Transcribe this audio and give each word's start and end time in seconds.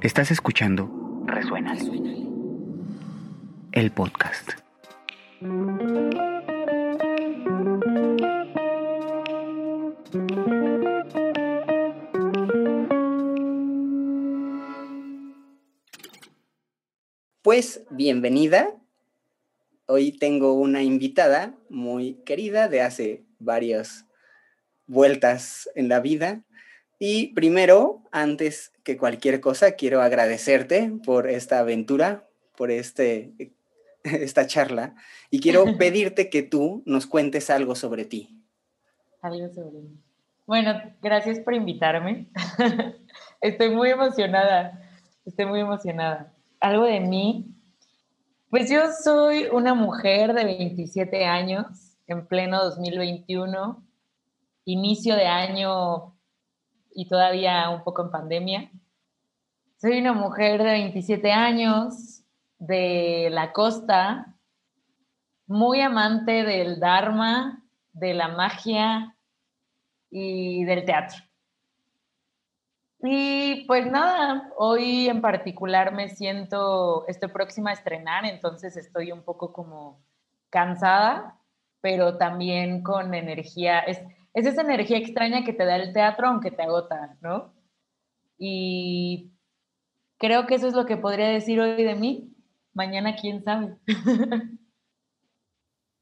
Estás 0.00 0.30
escuchando 0.30 1.24
Resuena. 1.26 1.76
El 3.72 3.90
podcast. 3.90 4.52
Pues 17.42 17.82
bienvenida. 17.90 18.76
Hoy 19.86 20.12
tengo 20.12 20.52
una 20.52 20.84
invitada 20.84 21.58
muy 21.68 22.22
querida 22.24 22.68
de 22.68 22.82
hace 22.82 23.24
varias 23.40 24.06
vueltas 24.86 25.68
en 25.74 25.88
la 25.88 25.98
vida. 25.98 26.44
Y 26.98 27.28
primero, 27.34 28.02
antes 28.10 28.72
que 28.82 28.96
cualquier 28.96 29.40
cosa, 29.40 29.72
quiero 29.72 30.02
agradecerte 30.02 30.92
por 31.04 31.28
esta 31.28 31.60
aventura, 31.60 32.28
por 32.56 32.70
este, 32.70 33.52
esta 34.04 34.46
charla, 34.46 34.94
y 35.30 35.40
quiero 35.40 35.64
pedirte 35.78 36.28
que 36.28 36.42
tú 36.42 36.82
nos 36.86 37.06
cuentes 37.06 37.50
algo 37.50 37.74
sobre 37.74 38.04
ti. 38.04 38.42
Algo 39.22 39.48
sobre 39.52 39.80
mí. 39.80 40.00
Bueno, 40.46 40.80
gracias 41.02 41.40
por 41.40 41.54
invitarme. 41.54 42.28
Estoy 43.40 43.70
muy 43.70 43.90
emocionada. 43.90 44.82
Estoy 45.26 45.44
muy 45.46 45.60
emocionada. 45.60 46.32
Algo 46.58 46.84
de 46.84 47.00
mí. 47.00 47.54
Pues 48.48 48.70
yo 48.70 48.80
soy 49.04 49.44
una 49.52 49.74
mujer 49.74 50.32
de 50.32 50.44
27 50.44 51.26
años, 51.26 51.66
en 52.06 52.26
pleno 52.26 52.64
2021, 52.64 53.84
inicio 54.64 55.16
de 55.16 55.26
año 55.26 56.17
y 56.98 57.06
todavía 57.06 57.70
un 57.70 57.84
poco 57.84 58.02
en 58.02 58.10
pandemia. 58.10 58.72
Soy 59.76 60.00
una 60.00 60.12
mujer 60.12 60.60
de 60.60 60.72
27 60.72 61.30
años, 61.30 62.24
de 62.58 63.28
la 63.30 63.52
costa, 63.52 64.34
muy 65.46 65.80
amante 65.80 66.42
del 66.42 66.80
Dharma, 66.80 67.62
de 67.92 68.14
la 68.14 68.26
magia 68.26 69.16
y 70.10 70.64
del 70.64 70.84
teatro. 70.84 71.22
Y 72.98 73.64
pues 73.66 73.88
nada, 73.88 74.52
hoy 74.56 75.08
en 75.08 75.20
particular 75.20 75.94
me 75.94 76.08
siento, 76.08 77.06
estoy 77.06 77.28
próxima 77.28 77.70
a 77.70 77.74
estrenar, 77.74 78.24
entonces 78.24 78.76
estoy 78.76 79.12
un 79.12 79.22
poco 79.22 79.52
como 79.52 80.02
cansada, 80.50 81.38
pero 81.80 82.18
también 82.18 82.82
con 82.82 83.14
energía. 83.14 83.78
Es, 83.78 84.00
es 84.38 84.46
esa 84.46 84.62
energía 84.62 84.98
extraña 84.98 85.44
que 85.44 85.52
te 85.52 85.64
da 85.64 85.76
el 85.76 85.92
teatro 85.92 86.28
aunque 86.28 86.52
te 86.52 86.62
agota, 86.62 87.16
¿no? 87.20 87.52
Y 88.38 89.32
creo 90.16 90.46
que 90.46 90.54
eso 90.54 90.68
es 90.68 90.74
lo 90.74 90.86
que 90.86 90.96
podría 90.96 91.28
decir 91.28 91.58
hoy 91.60 91.82
de 91.82 91.96
mí. 91.96 92.32
Mañana, 92.72 93.16
quién 93.20 93.42
sabe. 93.42 93.76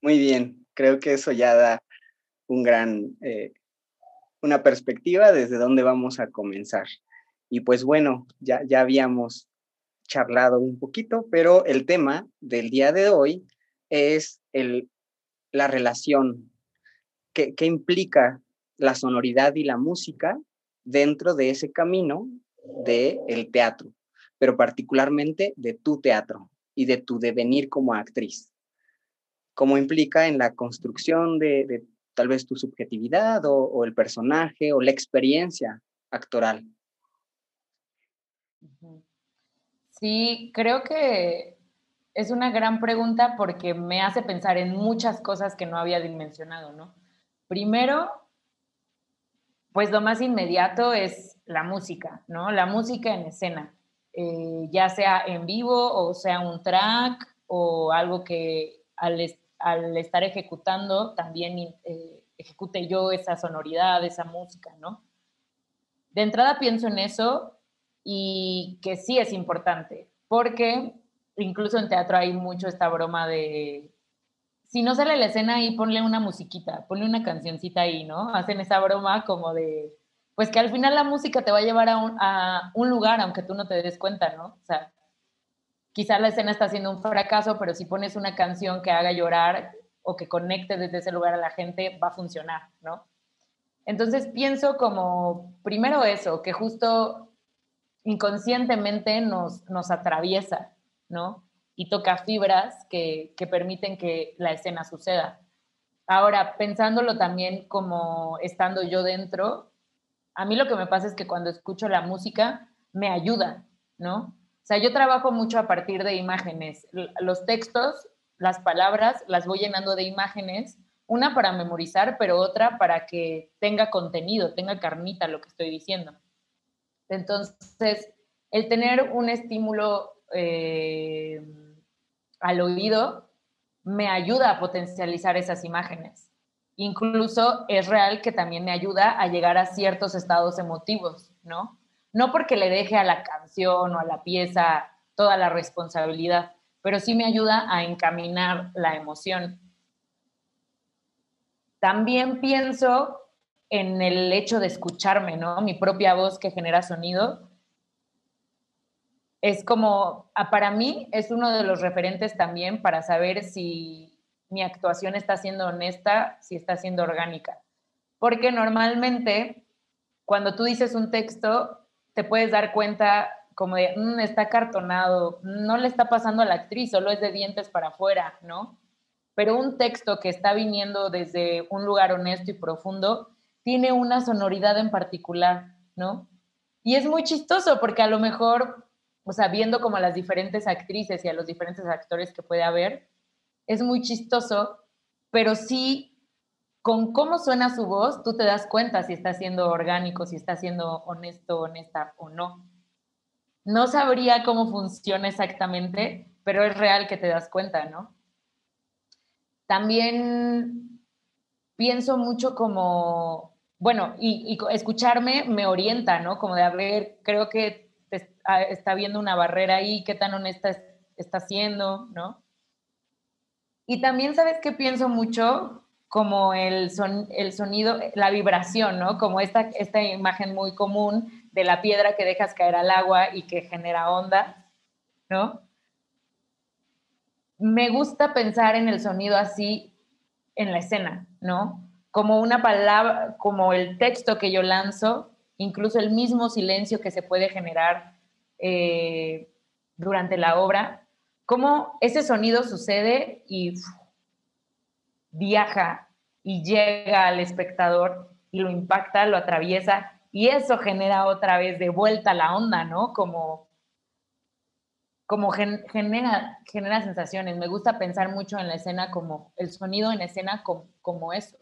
Muy 0.03 0.19
bien, 0.19 0.67
creo 0.75 1.01
que 1.01 1.15
eso 1.15 1.33
ya 1.33 1.55
da 1.55 1.83
un 2.47 2.63
gran, 2.63 3.17
eh, 3.23 3.55
una 4.43 4.63
perspectiva 4.63 5.33
desde 5.33 5.57
dónde 5.57 5.83
vamos 5.83 6.21
a 6.21 6.31
comenzar. 6.31 6.87
Y 7.49 7.61
pues 7.61 7.85
bueno, 7.85 8.27
ya, 8.41 8.61
ya 8.67 8.83
habíamos 8.83 9.49
charlado 10.07 10.61
un 10.61 10.79
poquito, 10.79 11.27
pero 11.31 11.65
el 11.65 11.87
tema 11.87 12.29
del 12.41 12.69
día 12.69 12.93
de 12.93 13.09
hoy 13.09 13.47
es 13.89 14.43
el, 14.53 14.91
la 15.53 15.69
relación 15.69 16.51
¿Qué 17.37 17.67
implica 17.67 18.41
la 18.79 18.95
sonoridad 18.95 19.55
y 19.55 19.65
la 19.65 19.77
música 19.77 20.41
dentro 20.85 21.35
de 21.35 21.51
ese 21.51 21.71
camino 21.71 22.29
del 22.85 23.21
el 23.29 23.51
teatro, 23.51 23.91
pero 24.39 24.57
particularmente 24.57 25.53
de 25.57 25.75
tu 25.75 26.01
teatro 26.01 26.49
y 26.75 26.87
de 26.87 26.99
tu 26.99 27.19
devenir 27.19 27.69
como 27.69 27.95
actriz. 27.95 28.51
¿Cómo 29.55 29.77
implica 29.79 30.29
en 30.29 30.39
la 30.39 30.55
construcción 30.55 31.39
de, 31.39 31.85
tal 32.15 32.29
vez 32.29 32.47
tu 32.47 32.57
subjetividad 32.57 33.43
o, 33.45 33.85
el 33.85 33.95
personaje 33.95 34.73
o 34.73 34.81
la 34.81 34.91
experiencia 34.91 35.83
actoral. 36.11 36.65
Sí, 39.91 40.51
creo 40.55 40.83
que 40.83 41.59
es 42.15 42.31
una 42.31 42.51
gran 42.51 42.81
pregunta 42.81 43.35
porque 43.37 43.75
me 43.75 44.01
hace 44.01 44.23
pensar 44.23 44.57
en 44.57 44.73
muchas 44.73 45.21
cosas 45.21 45.55
que 45.55 45.67
no 45.67 45.79
había 45.79 46.01
dimensionado, 46.01 46.73
¿no? 46.73 46.95
Primero, 47.49 48.11
pues 49.73 49.91
lo 49.91 50.01
más 50.01 50.21
inmediato 50.21 50.93
es 50.93 51.39
la 51.45 51.63
música, 51.63 52.23
¿no? 52.27 52.51
La 52.51 52.67
música 52.67 53.15
en 53.15 53.27
escena, 53.27 53.75
eh, 54.13 54.69
ya 54.71 54.89
sea 54.89 55.23
en 55.27 55.47
vivo 55.47 55.93
o 55.93 56.15
sea 56.15 56.41
un 56.41 56.63
track 56.63 57.27
o 57.47 57.93
algo 57.93 58.25
que 58.25 58.83
al, 58.97 59.21
estar 59.21 60.25
ejecutando 60.25 61.15
también 61.15 61.75
eh, 61.85 62.25
ejecute 62.39 62.87
yo 62.89 63.13
esa 63.13 63.37
sonoridad, 63.37 64.05
esa 64.05 64.25
música, 64.25 64.75
¿no? 64.79 65.03
De 66.11 66.23
entrada 66.23 66.59
pienso 66.59 66.89
en 66.89 66.99
eso 66.99 67.59
y 68.03 68.79
que 68.83 68.97
sí 68.97 69.19
es 69.19 69.33
importante, 69.33 70.09
porque 70.29 70.95
incluso 71.37 71.79
en 71.79 71.89
teatro 71.89 72.17
hay 72.17 72.33
mucho 72.33 72.69
esta 72.69 72.89
broma 72.89 73.29
de 73.29 73.93
si 74.67 74.83
no 74.83 74.95
sale 74.95 75.17
la 75.17 75.27
escena 75.27 75.57
ahí, 75.57 75.77
ponle 75.77 76.03
una 76.03 76.21
musiquita, 76.21 76.87
ponle 76.89 77.07
una 77.07 77.23
cancioncita 77.23 77.83
ahí, 77.83 78.05
¿no? 78.05 78.35
Hacen 78.35 78.61
esa 78.61 78.81
broma 78.81 79.25
como 79.25 79.55
de, 79.55 79.95
pues 80.35 80.51
que 80.51 80.59
al 80.59 80.71
final 80.71 80.95
la 80.95 81.05
música 81.05 81.43
te 81.43 81.53
va 81.53 81.59
a 81.59 81.63
llevar 81.63 81.89
a 81.89 82.73
un, 82.75 82.91
lugar, 82.91 83.21
aunque 83.21 83.43
tú 83.43 83.55
no 83.55 83.67
te 83.67 83.83
des 83.83 83.99
cuenta, 83.99 84.35
¿no? 84.37 84.47
O 84.47 84.65
sea, 84.65 84.93
quizá 85.93 86.19
la 86.19 86.29
escena 86.29 86.51
está 86.51 86.69
siendo 86.69 86.91
un 86.91 87.01
fracaso, 87.01 87.59
pero 87.59 87.75
si 87.75 87.87
pones 87.87 88.17
una 88.17 88.35
canción 88.35 88.83
que 88.83 88.91
haga 88.91 89.13
llorar 89.13 89.73
o 90.03 90.17
que 90.17 90.29
conecte 90.29 90.77
desde 90.77 90.99
ese 90.99 91.13
lugar 91.13 91.35
a 91.35 91.39
la 91.39 91.51
gente, 91.51 91.99
va 92.03 92.09
a 92.09 92.15
funcionar, 92.15 92.69
¿no? 92.81 93.07
Entonces 93.87 94.27
pienso 94.29 94.77
como, 94.77 95.55
primero 95.63 96.05
eso, 96.05 96.43
que 96.43 96.53
justo 96.53 97.31
inconscientemente 98.05 99.21
nos, 99.21 99.69
nos 99.71 99.91
atraviesa, 99.91 100.73
¿no? 101.09 101.46
Y 101.77 101.91
toca 101.91 102.17
fibras 102.17 102.87
que, 102.91 103.35
permiten 103.51 103.99
que 103.99 104.35
la 104.39 104.53
escena 104.53 104.83
suceda. 104.83 105.41
Ahora, 106.09 106.57
pensándolo 106.57 107.19
también 107.19 107.69
como 107.69 108.39
estando 108.41 108.83
yo 108.83 109.03
dentro, 109.03 109.71
a 110.35 110.47
mí 110.47 110.57
lo 110.57 110.67
que 110.67 110.77
me 110.77 110.87
pasa 110.87 111.07
es 111.07 111.15
que 111.15 111.27
cuando 111.27 111.51
escucho 111.51 111.89
la 111.89 112.01
música 112.01 112.69
me 112.93 113.11
ayuda, 113.11 113.65
¿no? 113.99 114.35
O 114.63 114.67
sea, 114.67 114.79
yo 114.79 114.93
trabajo 114.93 115.31
mucho 115.31 115.59
a 115.59 115.69
partir 115.69 116.03
de 116.03 116.15
imágenes. 116.15 116.89
Los 117.21 117.45
textos, 117.45 118.09
las 118.39 118.59
palabras, 118.61 119.23
las 119.29 119.47
voy 119.47 119.59
llenando 119.59 119.95
de 119.95 120.05
imágenes, 120.05 120.79
una 121.07 121.35
para 121.35 121.53
memorizar, 121.53 122.17
pero 122.19 122.39
otra 122.39 122.79
para 122.79 123.07
que 123.07 123.53
tenga 123.61 123.91
contenido, 123.91 124.55
tenga 124.55 124.81
carnita 124.81 125.29
lo 125.29 125.41
que 125.41 125.49
estoy 125.49 125.71
diciendo. 125.71 126.13
Entonces, 127.09 128.13
el 128.51 128.69
tener 128.69 129.13
un 129.13 129.29
estímulo 129.29 130.15
eh, 130.33 131.41
al 132.47 132.61
oído 132.61 133.29
me 133.83 134.09
ayuda 134.09 134.51
a 134.51 134.61
potencializar 134.61 135.37
esas 135.37 135.65
imágenes. 135.65 136.31
Incluso 136.77 137.65
es 137.67 137.89
real 137.89 138.21
que 138.21 138.31
también 138.31 138.65
me 138.65 138.71
ayuda 138.71 139.21
a 139.21 139.27
llegar 139.27 139.59
a 139.59 139.67
ciertos 139.67 140.15
estados 140.15 140.61
emotivos, 140.61 141.33
¿no? 141.43 141.81
No 142.13 142.31
porque 142.31 142.57
le 142.57 142.71
deje 142.71 142.97
a 142.97 143.03
la 143.03 143.25
canción 143.25 143.95
o 143.95 143.99
a 143.99 144.05
la 144.05 144.23
pieza 144.23 144.93
toda 145.17 145.37
la 145.37 145.49
responsabilidad, 145.49 146.53
pero 146.83 147.01
sí 147.01 147.17
me 147.17 147.25
ayuda 147.25 147.67
a 147.69 147.83
encaminar 147.83 148.71
la 148.75 148.95
emoción. 148.95 149.61
También 151.81 152.41
pienso 152.41 153.23
en 153.71 154.01
el 154.03 154.33
hecho 154.33 154.61
de 154.61 154.69
escucharme, 154.69 155.37
¿no? 155.37 155.61
Mi 155.63 155.75
propia 155.75 156.15
voz 156.15 156.39
que 156.39 156.53
genera 156.53 156.83
sonido 156.83 157.46
es 159.49 159.63
como, 159.63 160.29
ah, 160.35 160.51
para 160.51 160.73
mí 160.73 161.09
es 161.13 161.31
uno 161.31 161.57
de 161.57 161.63
los 161.63 161.81
referentes 161.81 162.37
también 162.37 162.83
para 162.83 163.03
saber 163.03 163.45
si 163.45 164.19
mi 164.49 164.61
actuación 164.63 165.15
está 165.15 165.37
siendo 165.37 165.69
honesta, 165.69 166.37
si 166.41 166.57
está 166.57 166.77
siendo 166.77 167.05
orgánica. 167.05 167.61
Porque 168.19 168.51
normalmente 168.51 169.65
cuando 170.25 170.57
tú 170.57 170.65
dices 170.65 170.97
un 170.97 171.13
texto, 171.13 171.87
te 172.15 172.25
puedes 172.25 172.51
dar 172.51 172.73
cuenta 172.73 173.31
como 173.55 173.77
de, 173.77 173.95
mm, 173.97 174.19
está 174.19 174.49
cartonado, 174.49 175.39
no 175.45 175.77
le 175.77 175.87
está 175.87 176.09
pasando 176.09 176.43
a 176.43 176.47
la 176.47 176.55
actriz, 176.55 176.91
solo 176.91 177.13
es 177.13 177.21
de 177.21 177.31
dientes 177.31 177.69
para 177.69 177.89
afuera, 177.89 178.41
¿no? 178.43 178.81
Pero 179.37 179.57
un 179.57 179.79
texto 179.79 180.19
que 180.19 180.29
está 180.29 180.55
viniendo 180.55 181.09
desde 181.09 181.69
un 181.71 181.85
lugar 181.85 182.11
honesto 182.11 182.51
y 182.51 182.55
profundo 182.55 183.31
tiene 183.63 183.93
una 183.93 184.21
sonoridad 184.21 184.77
en 184.77 184.91
particular, 184.91 185.77
¿no? 185.95 186.27
Y 186.83 186.97
es 186.97 187.07
muy 187.07 187.23
chistoso 187.23 187.79
porque 187.79 188.03
a 188.03 188.09
lo 188.09 188.19
mejor 188.19 188.86
o 189.29 189.33
sea, 189.33 189.49
viendo 189.49 189.81
como 189.81 189.97
a 189.97 190.01
las 190.01 190.15
diferentes 190.15 190.69
actrices 190.69 191.25
y 191.25 191.29
a 191.29 191.33
los 191.33 191.47
diferentes 191.47 191.85
actores 191.85 192.33
que 192.33 192.45
puede 192.45 192.63
haber, 192.63 193.11
es 193.67 193.83
muy 193.83 194.01
chistoso, 194.01 194.79
pero 195.31 195.57
sí, 195.57 196.17
con 196.81 197.13
cómo 197.13 197.41
suena 197.41 197.75
su 197.75 197.87
voz, 197.87 198.23
tú 198.23 198.37
te 198.37 198.45
das 198.45 198.69
cuenta 198.69 199.03
si 199.03 199.15
está 199.15 199.35
siendo 199.35 199.69
orgánico, 199.69 200.27
si 200.27 200.37
está 200.37 200.55
siendo 200.55 200.99
honesto, 201.07 201.61
honesta 201.61 202.15
o 202.19 202.31
no. 202.31 202.65
No 203.65 203.89
sabría 203.89 204.45
cómo 204.45 204.71
funciona 204.71 205.27
exactamente, 205.27 206.31
pero 206.45 206.65
es 206.65 206.79
real 206.79 207.09
que 207.09 207.17
te 207.17 207.27
das 207.27 207.49
cuenta, 207.49 207.87
¿no? 207.87 208.15
También 209.67 211.01
pienso 211.75 212.17
mucho 212.17 212.55
como, 212.55 213.57
bueno, 213.81 214.15
y, 214.21 214.57
escucharme 214.71 215.47
me 215.49 215.67
orienta, 215.67 216.21
¿no? 216.21 216.39
Como 216.39 216.55
de, 216.55 216.63
a 216.63 216.73
creo 217.25 217.49
que 217.49 217.86
está 218.69 218.95
viendo 218.95 219.19
una 219.19 219.35
barrera 219.35 219.77
ahí, 219.77 220.05
qué 220.05 220.15
tan 220.15 220.35
honesta 220.35 220.71
está 221.17 221.41
siendo, 221.41 222.07
¿no? 222.07 222.43
Y 223.87 224.01
también, 224.01 224.35
¿sabes 224.35 224.59
qué 224.63 224.73
pienso 224.73 225.09
mucho? 225.09 225.85
Como 226.09 226.55
el, 226.55 226.91
son, 226.91 227.29
el 227.31 227.53
sonido, 227.53 227.99
la 228.15 228.31
vibración, 228.31 228.99
¿no? 228.99 229.19
Como 229.19 229.41
esta, 229.41 229.63
esta 229.79 230.03
imagen 230.03 230.55
muy 230.55 230.75
común 230.75 231.49
de 231.53 231.65
la 231.65 231.83
piedra 231.83 232.17
que 232.17 232.25
dejas 232.25 232.55
caer 232.55 232.75
al 232.75 232.91
agua 232.91 233.35
y 233.35 233.43
que 233.47 233.63
genera 233.63 234.11
ondas, 234.11 234.57
¿no? 235.29 235.63
Me 237.59 237.89
gusta 237.89 238.35
pensar 238.35 238.77
en 238.77 238.89
el 238.89 239.01
sonido 239.01 239.37
así 239.37 239.95
en 240.57 240.73
la 240.73 240.79
escena, 240.79 241.27
¿no? 241.41 241.83
Como 242.11 242.41
una 242.41 242.63
palabra, 242.63 243.37
como 243.39 243.73
el 243.73 243.99
texto 243.99 244.39
que 244.39 244.51
yo 244.51 244.63
lanzo, 244.63 245.31
incluso 245.59 245.99
el 245.99 246.11
mismo 246.11 246.49
silencio 246.51 247.01
que 247.01 247.11
se 247.11 247.23
puede 247.23 247.49
generar 247.49 248.16
eh, 248.59 249.49
durante 249.97 250.37
la 250.37 250.59
obra, 250.61 251.07
cómo 251.45 251.97
ese 252.01 252.23
sonido 252.23 252.63
sucede 252.65 253.45
y 253.47 253.75
viaja 255.31 256.09
y 256.43 256.63
llega 256.65 257.27
al 257.27 257.41
espectador 257.41 258.31
y 258.51 258.61
lo 258.61 258.71
impacta, 258.71 259.27
lo 259.27 259.37
atraviesa 259.37 260.13
y 260.33 260.49
eso 260.49 260.79
genera 260.79 261.27
otra 261.27 261.59
vez 261.59 261.79
de 261.79 261.89
vuelta 261.89 262.35
la 262.35 262.55
onda, 262.55 262.85
¿no? 262.85 263.13
Como, 263.13 263.69
como 265.27 265.51
genera, 265.51 266.59
genera 266.71 267.03
sensaciones. 267.03 267.57
Me 267.57 267.69
gusta 267.69 267.99
pensar 267.99 268.31
mucho 268.31 268.59
en 268.59 268.69
la 268.69 268.75
escena 268.75 269.11
como 269.11 269.53
el 269.57 269.71
sonido 269.71 270.13
en 270.13 270.21
escena 270.21 270.63
como, 270.63 270.89
como 271.01 271.33
eso. 271.33 271.57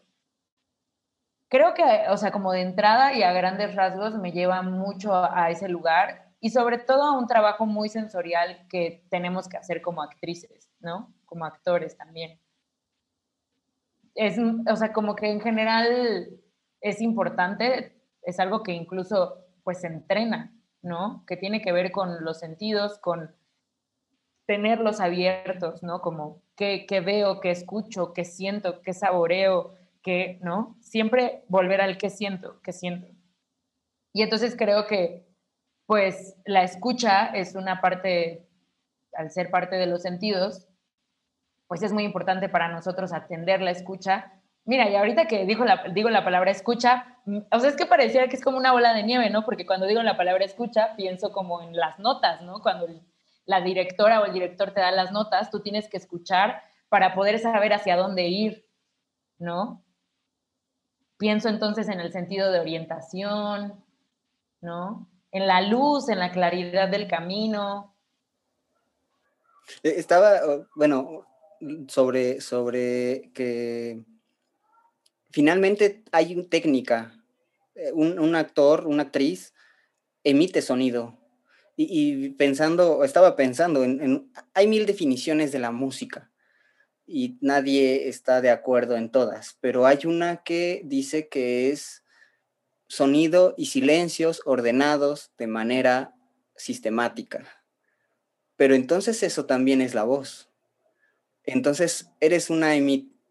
Creo 1.47 1.73
que, 1.73 1.83
o 2.09 2.17
sea, 2.17 2.31
como 2.31 2.51
de 2.51 2.61
entrada 2.61 3.13
y 3.13 3.23
a 3.23 3.31
grandes 3.31 3.75
rasgos 3.75 4.15
me 4.15 4.31
lleva 4.31 4.61
mucho 4.61 5.13
a 5.15 5.49
ese 5.51 5.69
lugar 5.69 6.24
y 6.45 6.51
sobre 6.51 6.77
todo 6.77 7.01
a 7.01 7.17
un 7.17 7.25
trabajo 7.25 7.65
muy 7.65 7.89
sensorial 7.89 8.67
que 8.69 9.03
tenemos 9.09 9.49
que 9.49 9.57
hacer 9.57 9.81
como 9.81 10.03
actrices, 10.03 10.69
¿no? 10.79 11.11
Como 11.25 11.43
actores 11.43 11.97
también. 11.97 12.39
Es, 14.13 14.37
o 14.37 14.75
sea, 14.75 14.93
como 14.93 15.15
que 15.15 15.31
en 15.31 15.41
general 15.41 16.39
es 16.81 17.01
importante, 17.01 17.99
es 18.21 18.39
algo 18.39 18.61
que 18.61 18.73
incluso 18.73 19.43
pues 19.63 19.83
entrena, 19.83 20.55
¿no? 20.83 21.23
Que 21.25 21.35
tiene 21.35 21.63
que 21.63 21.71
ver 21.71 21.91
con 21.91 22.23
los 22.23 22.41
sentidos, 22.41 22.99
con 22.99 23.35
tenerlos 24.45 24.99
abiertos, 24.99 25.81
¿no? 25.81 25.99
Como 25.99 26.43
qué, 26.55 26.85
veo, 27.03 27.39
qué 27.39 27.49
escucho, 27.49 28.13
qué 28.13 28.23
siento, 28.23 28.83
qué 28.83 28.93
saboreo, 28.93 29.73
qué, 30.03 30.37
¿no? 30.43 30.77
Siempre 30.79 31.43
volver 31.47 31.81
al 31.81 31.97
qué 31.97 32.11
siento, 32.11 32.61
qué 32.61 32.71
siento. 32.71 33.07
Y 34.13 34.21
entonces 34.21 34.55
creo 34.55 34.85
que 34.85 35.24
pues 35.85 36.35
la 36.45 36.63
escucha 36.63 37.27
es 37.27 37.55
una 37.55 37.81
parte, 37.81 38.47
al 39.13 39.31
ser 39.31 39.49
parte 39.51 39.75
de 39.75 39.85
los 39.85 40.01
sentidos, 40.01 40.67
pues 41.67 41.83
es 41.83 41.93
muy 41.93 42.03
importante 42.03 42.49
para 42.49 42.69
nosotros 42.69 43.13
atender 43.13 43.61
la 43.61 43.71
escucha. 43.71 44.31
Mira, 44.65 44.89
y 44.89 44.95
ahorita 44.95 45.27
que 45.27 45.45
digo 45.45 45.63
la, 45.65 45.83
digo 45.93 46.09
la 46.09 46.23
palabra 46.23 46.51
escucha, 46.51 47.17
o 47.51 47.59
sea, 47.59 47.69
es 47.69 47.75
que 47.75 47.85
pareciera 47.85 48.27
que 48.27 48.35
es 48.35 48.43
como 48.43 48.57
una 48.57 48.71
bola 48.71 48.93
de 48.93 49.03
nieve, 49.03 49.29
¿no? 49.29 49.45
Porque 49.45 49.65
cuando 49.65 49.85
digo 49.85 50.01
la 50.01 50.17
palabra 50.17 50.45
escucha, 50.45 50.95
pienso 50.95 51.31
como 51.31 51.61
en 51.61 51.75
las 51.75 51.99
notas, 51.99 52.41
¿no? 52.41 52.61
Cuando 52.61 52.87
la 53.45 53.61
directora 53.61 54.21
o 54.21 54.25
el 54.25 54.33
director 54.33 54.71
te 54.71 54.81
da 54.81 54.91
las 54.91 55.11
notas, 55.11 55.51
tú 55.51 55.61
tienes 55.61 55.87
que 55.87 55.97
escuchar 55.97 56.63
para 56.89 57.13
poder 57.13 57.39
saber 57.39 57.73
hacia 57.73 57.95
dónde 57.95 58.27
ir, 58.27 58.67
¿no? 59.37 59.83
Pienso 61.17 61.49
entonces 61.49 61.87
en 61.89 61.99
el 61.99 62.11
sentido 62.11 62.51
de 62.51 62.59
orientación, 62.59 63.83
¿no? 64.61 65.07
En 65.35 65.47
la 65.47 65.61
luz, 65.61 66.07
en 66.07 66.19
la 66.19 66.31
claridad 66.31 66.87
del 66.87 67.09
camino. 67.09 67.93
Eh, 69.83 69.95
estaba, 69.97 70.39
bueno, 70.75 71.27
sobre, 71.89 72.39
sobre 72.39 73.31
que 73.33 74.01
finalmente 75.31 76.05
hay 76.13 76.35
una 76.35 76.47
técnica. 76.47 77.21
Eh, 77.75 77.91
un, 77.91 78.33
actor, 78.33 78.87
una 78.87 79.03
actriz, 79.03 79.53
emite 80.23 80.61
sonido. 80.61 81.17
Y, 81.75 82.29
pensando, 82.29 83.03
estaba 83.03 83.35
pensando, 83.35 83.83
en, 83.83 84.31
hay 84.53 84.67
mil 84.69 84.85
definiciones 84.85 85.51
de 85.51 85.59
la 85.59 85.71
música 85.71 86.31
y 87.05 87.37
nadie 87.41 88.07
está 88.07 88.39
de 88.39 88.51
acuerdo 88.51 88.95
en 88.95 89.11
todas, 89.11 89.57
pero 89.59 89.85
hay 89.85 90.05
una 90.05 90.43
que 90.43 90.81
dice 90.85 91.27
que 91.27 91.71
es 91.71 92.04
sonido 92.95 93.53
y 93.57 93.67
silencios 93.67 94.41
ordenados 94.45 95.31
de 95.37 95.47
manera 95.47 96.15
sistemática. 96.55 97.45
Pero 98.55 98.73
entonces 98.73 99.21
eso 99.23 99.45
también 99.45 99.81
es 99.81 99.93
la 99.93 100.03
voz. 100.03 100.49
Entonces 101.43 102.09
eres 102.21 102.49
una 102.49 102.75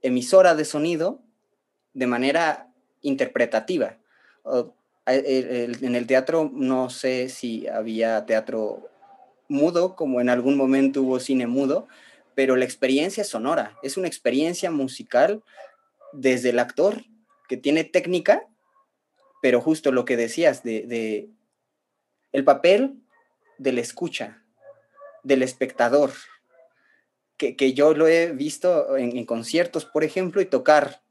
emisora 0.02 0.55
de 0.55 0.64
sonido 0.64 1.22
de 1.94 2.06
manera 2.06 2.70
interpretativa. 3.00 3.99
en 5.06 5.94
el 5.94 6.06
teatro 6.06 6.50
no 6.52 6.90
sé 6.90 7.28
si 7.28 7.66
había 7.66 8.26
teatro 8.26 8.90
mudo, 9.49 9.96
como 9.96 10.20
en 10.20 10.28
algún 10.28 10.56
momento 10.56 11.02
hubo 11.02 11.20
cine 11.20 11.46
mudo, 11.46 11.88
pero 12.34 12.56
la 12.56 12.64
experiencia 12.64 13.25
sonora, 13.25 13.76
es 13.82 13.96
una 13.96 14.08
experiencia 14.08 14.70
musical 14.70 15.43
desde 16.12 16.50
el 16.50 16.58
actor 16.58 17.05
que 17.49 17.56
tiene 17.56 17.84
técnica 17.84 18.49
pero 19.44 19.61
justo 19.61 19.93
lo 19.93 20.06
que 20.06 20.17
decías 20.17 20.62
de, 20.62 21.29
el 22.32 22.44
papel 22.44 23.02
de 23.58 23.73
la 23.73 23.82
escucha, 23.82 24.43
del 25.23 25.43
espectador, 25.43 26.12
que, 27.37 27.75
yo 27.75 27.93
lo 27.93 28.08
he 28.08 28.32
visto 28.32 28.96
en, 28.96 29.26
conciertos, 29.26 29.85
por 29.85 30.02
ejemplo, 30.02 30.41
y 30.41 30.46
tocar 30.46 31.02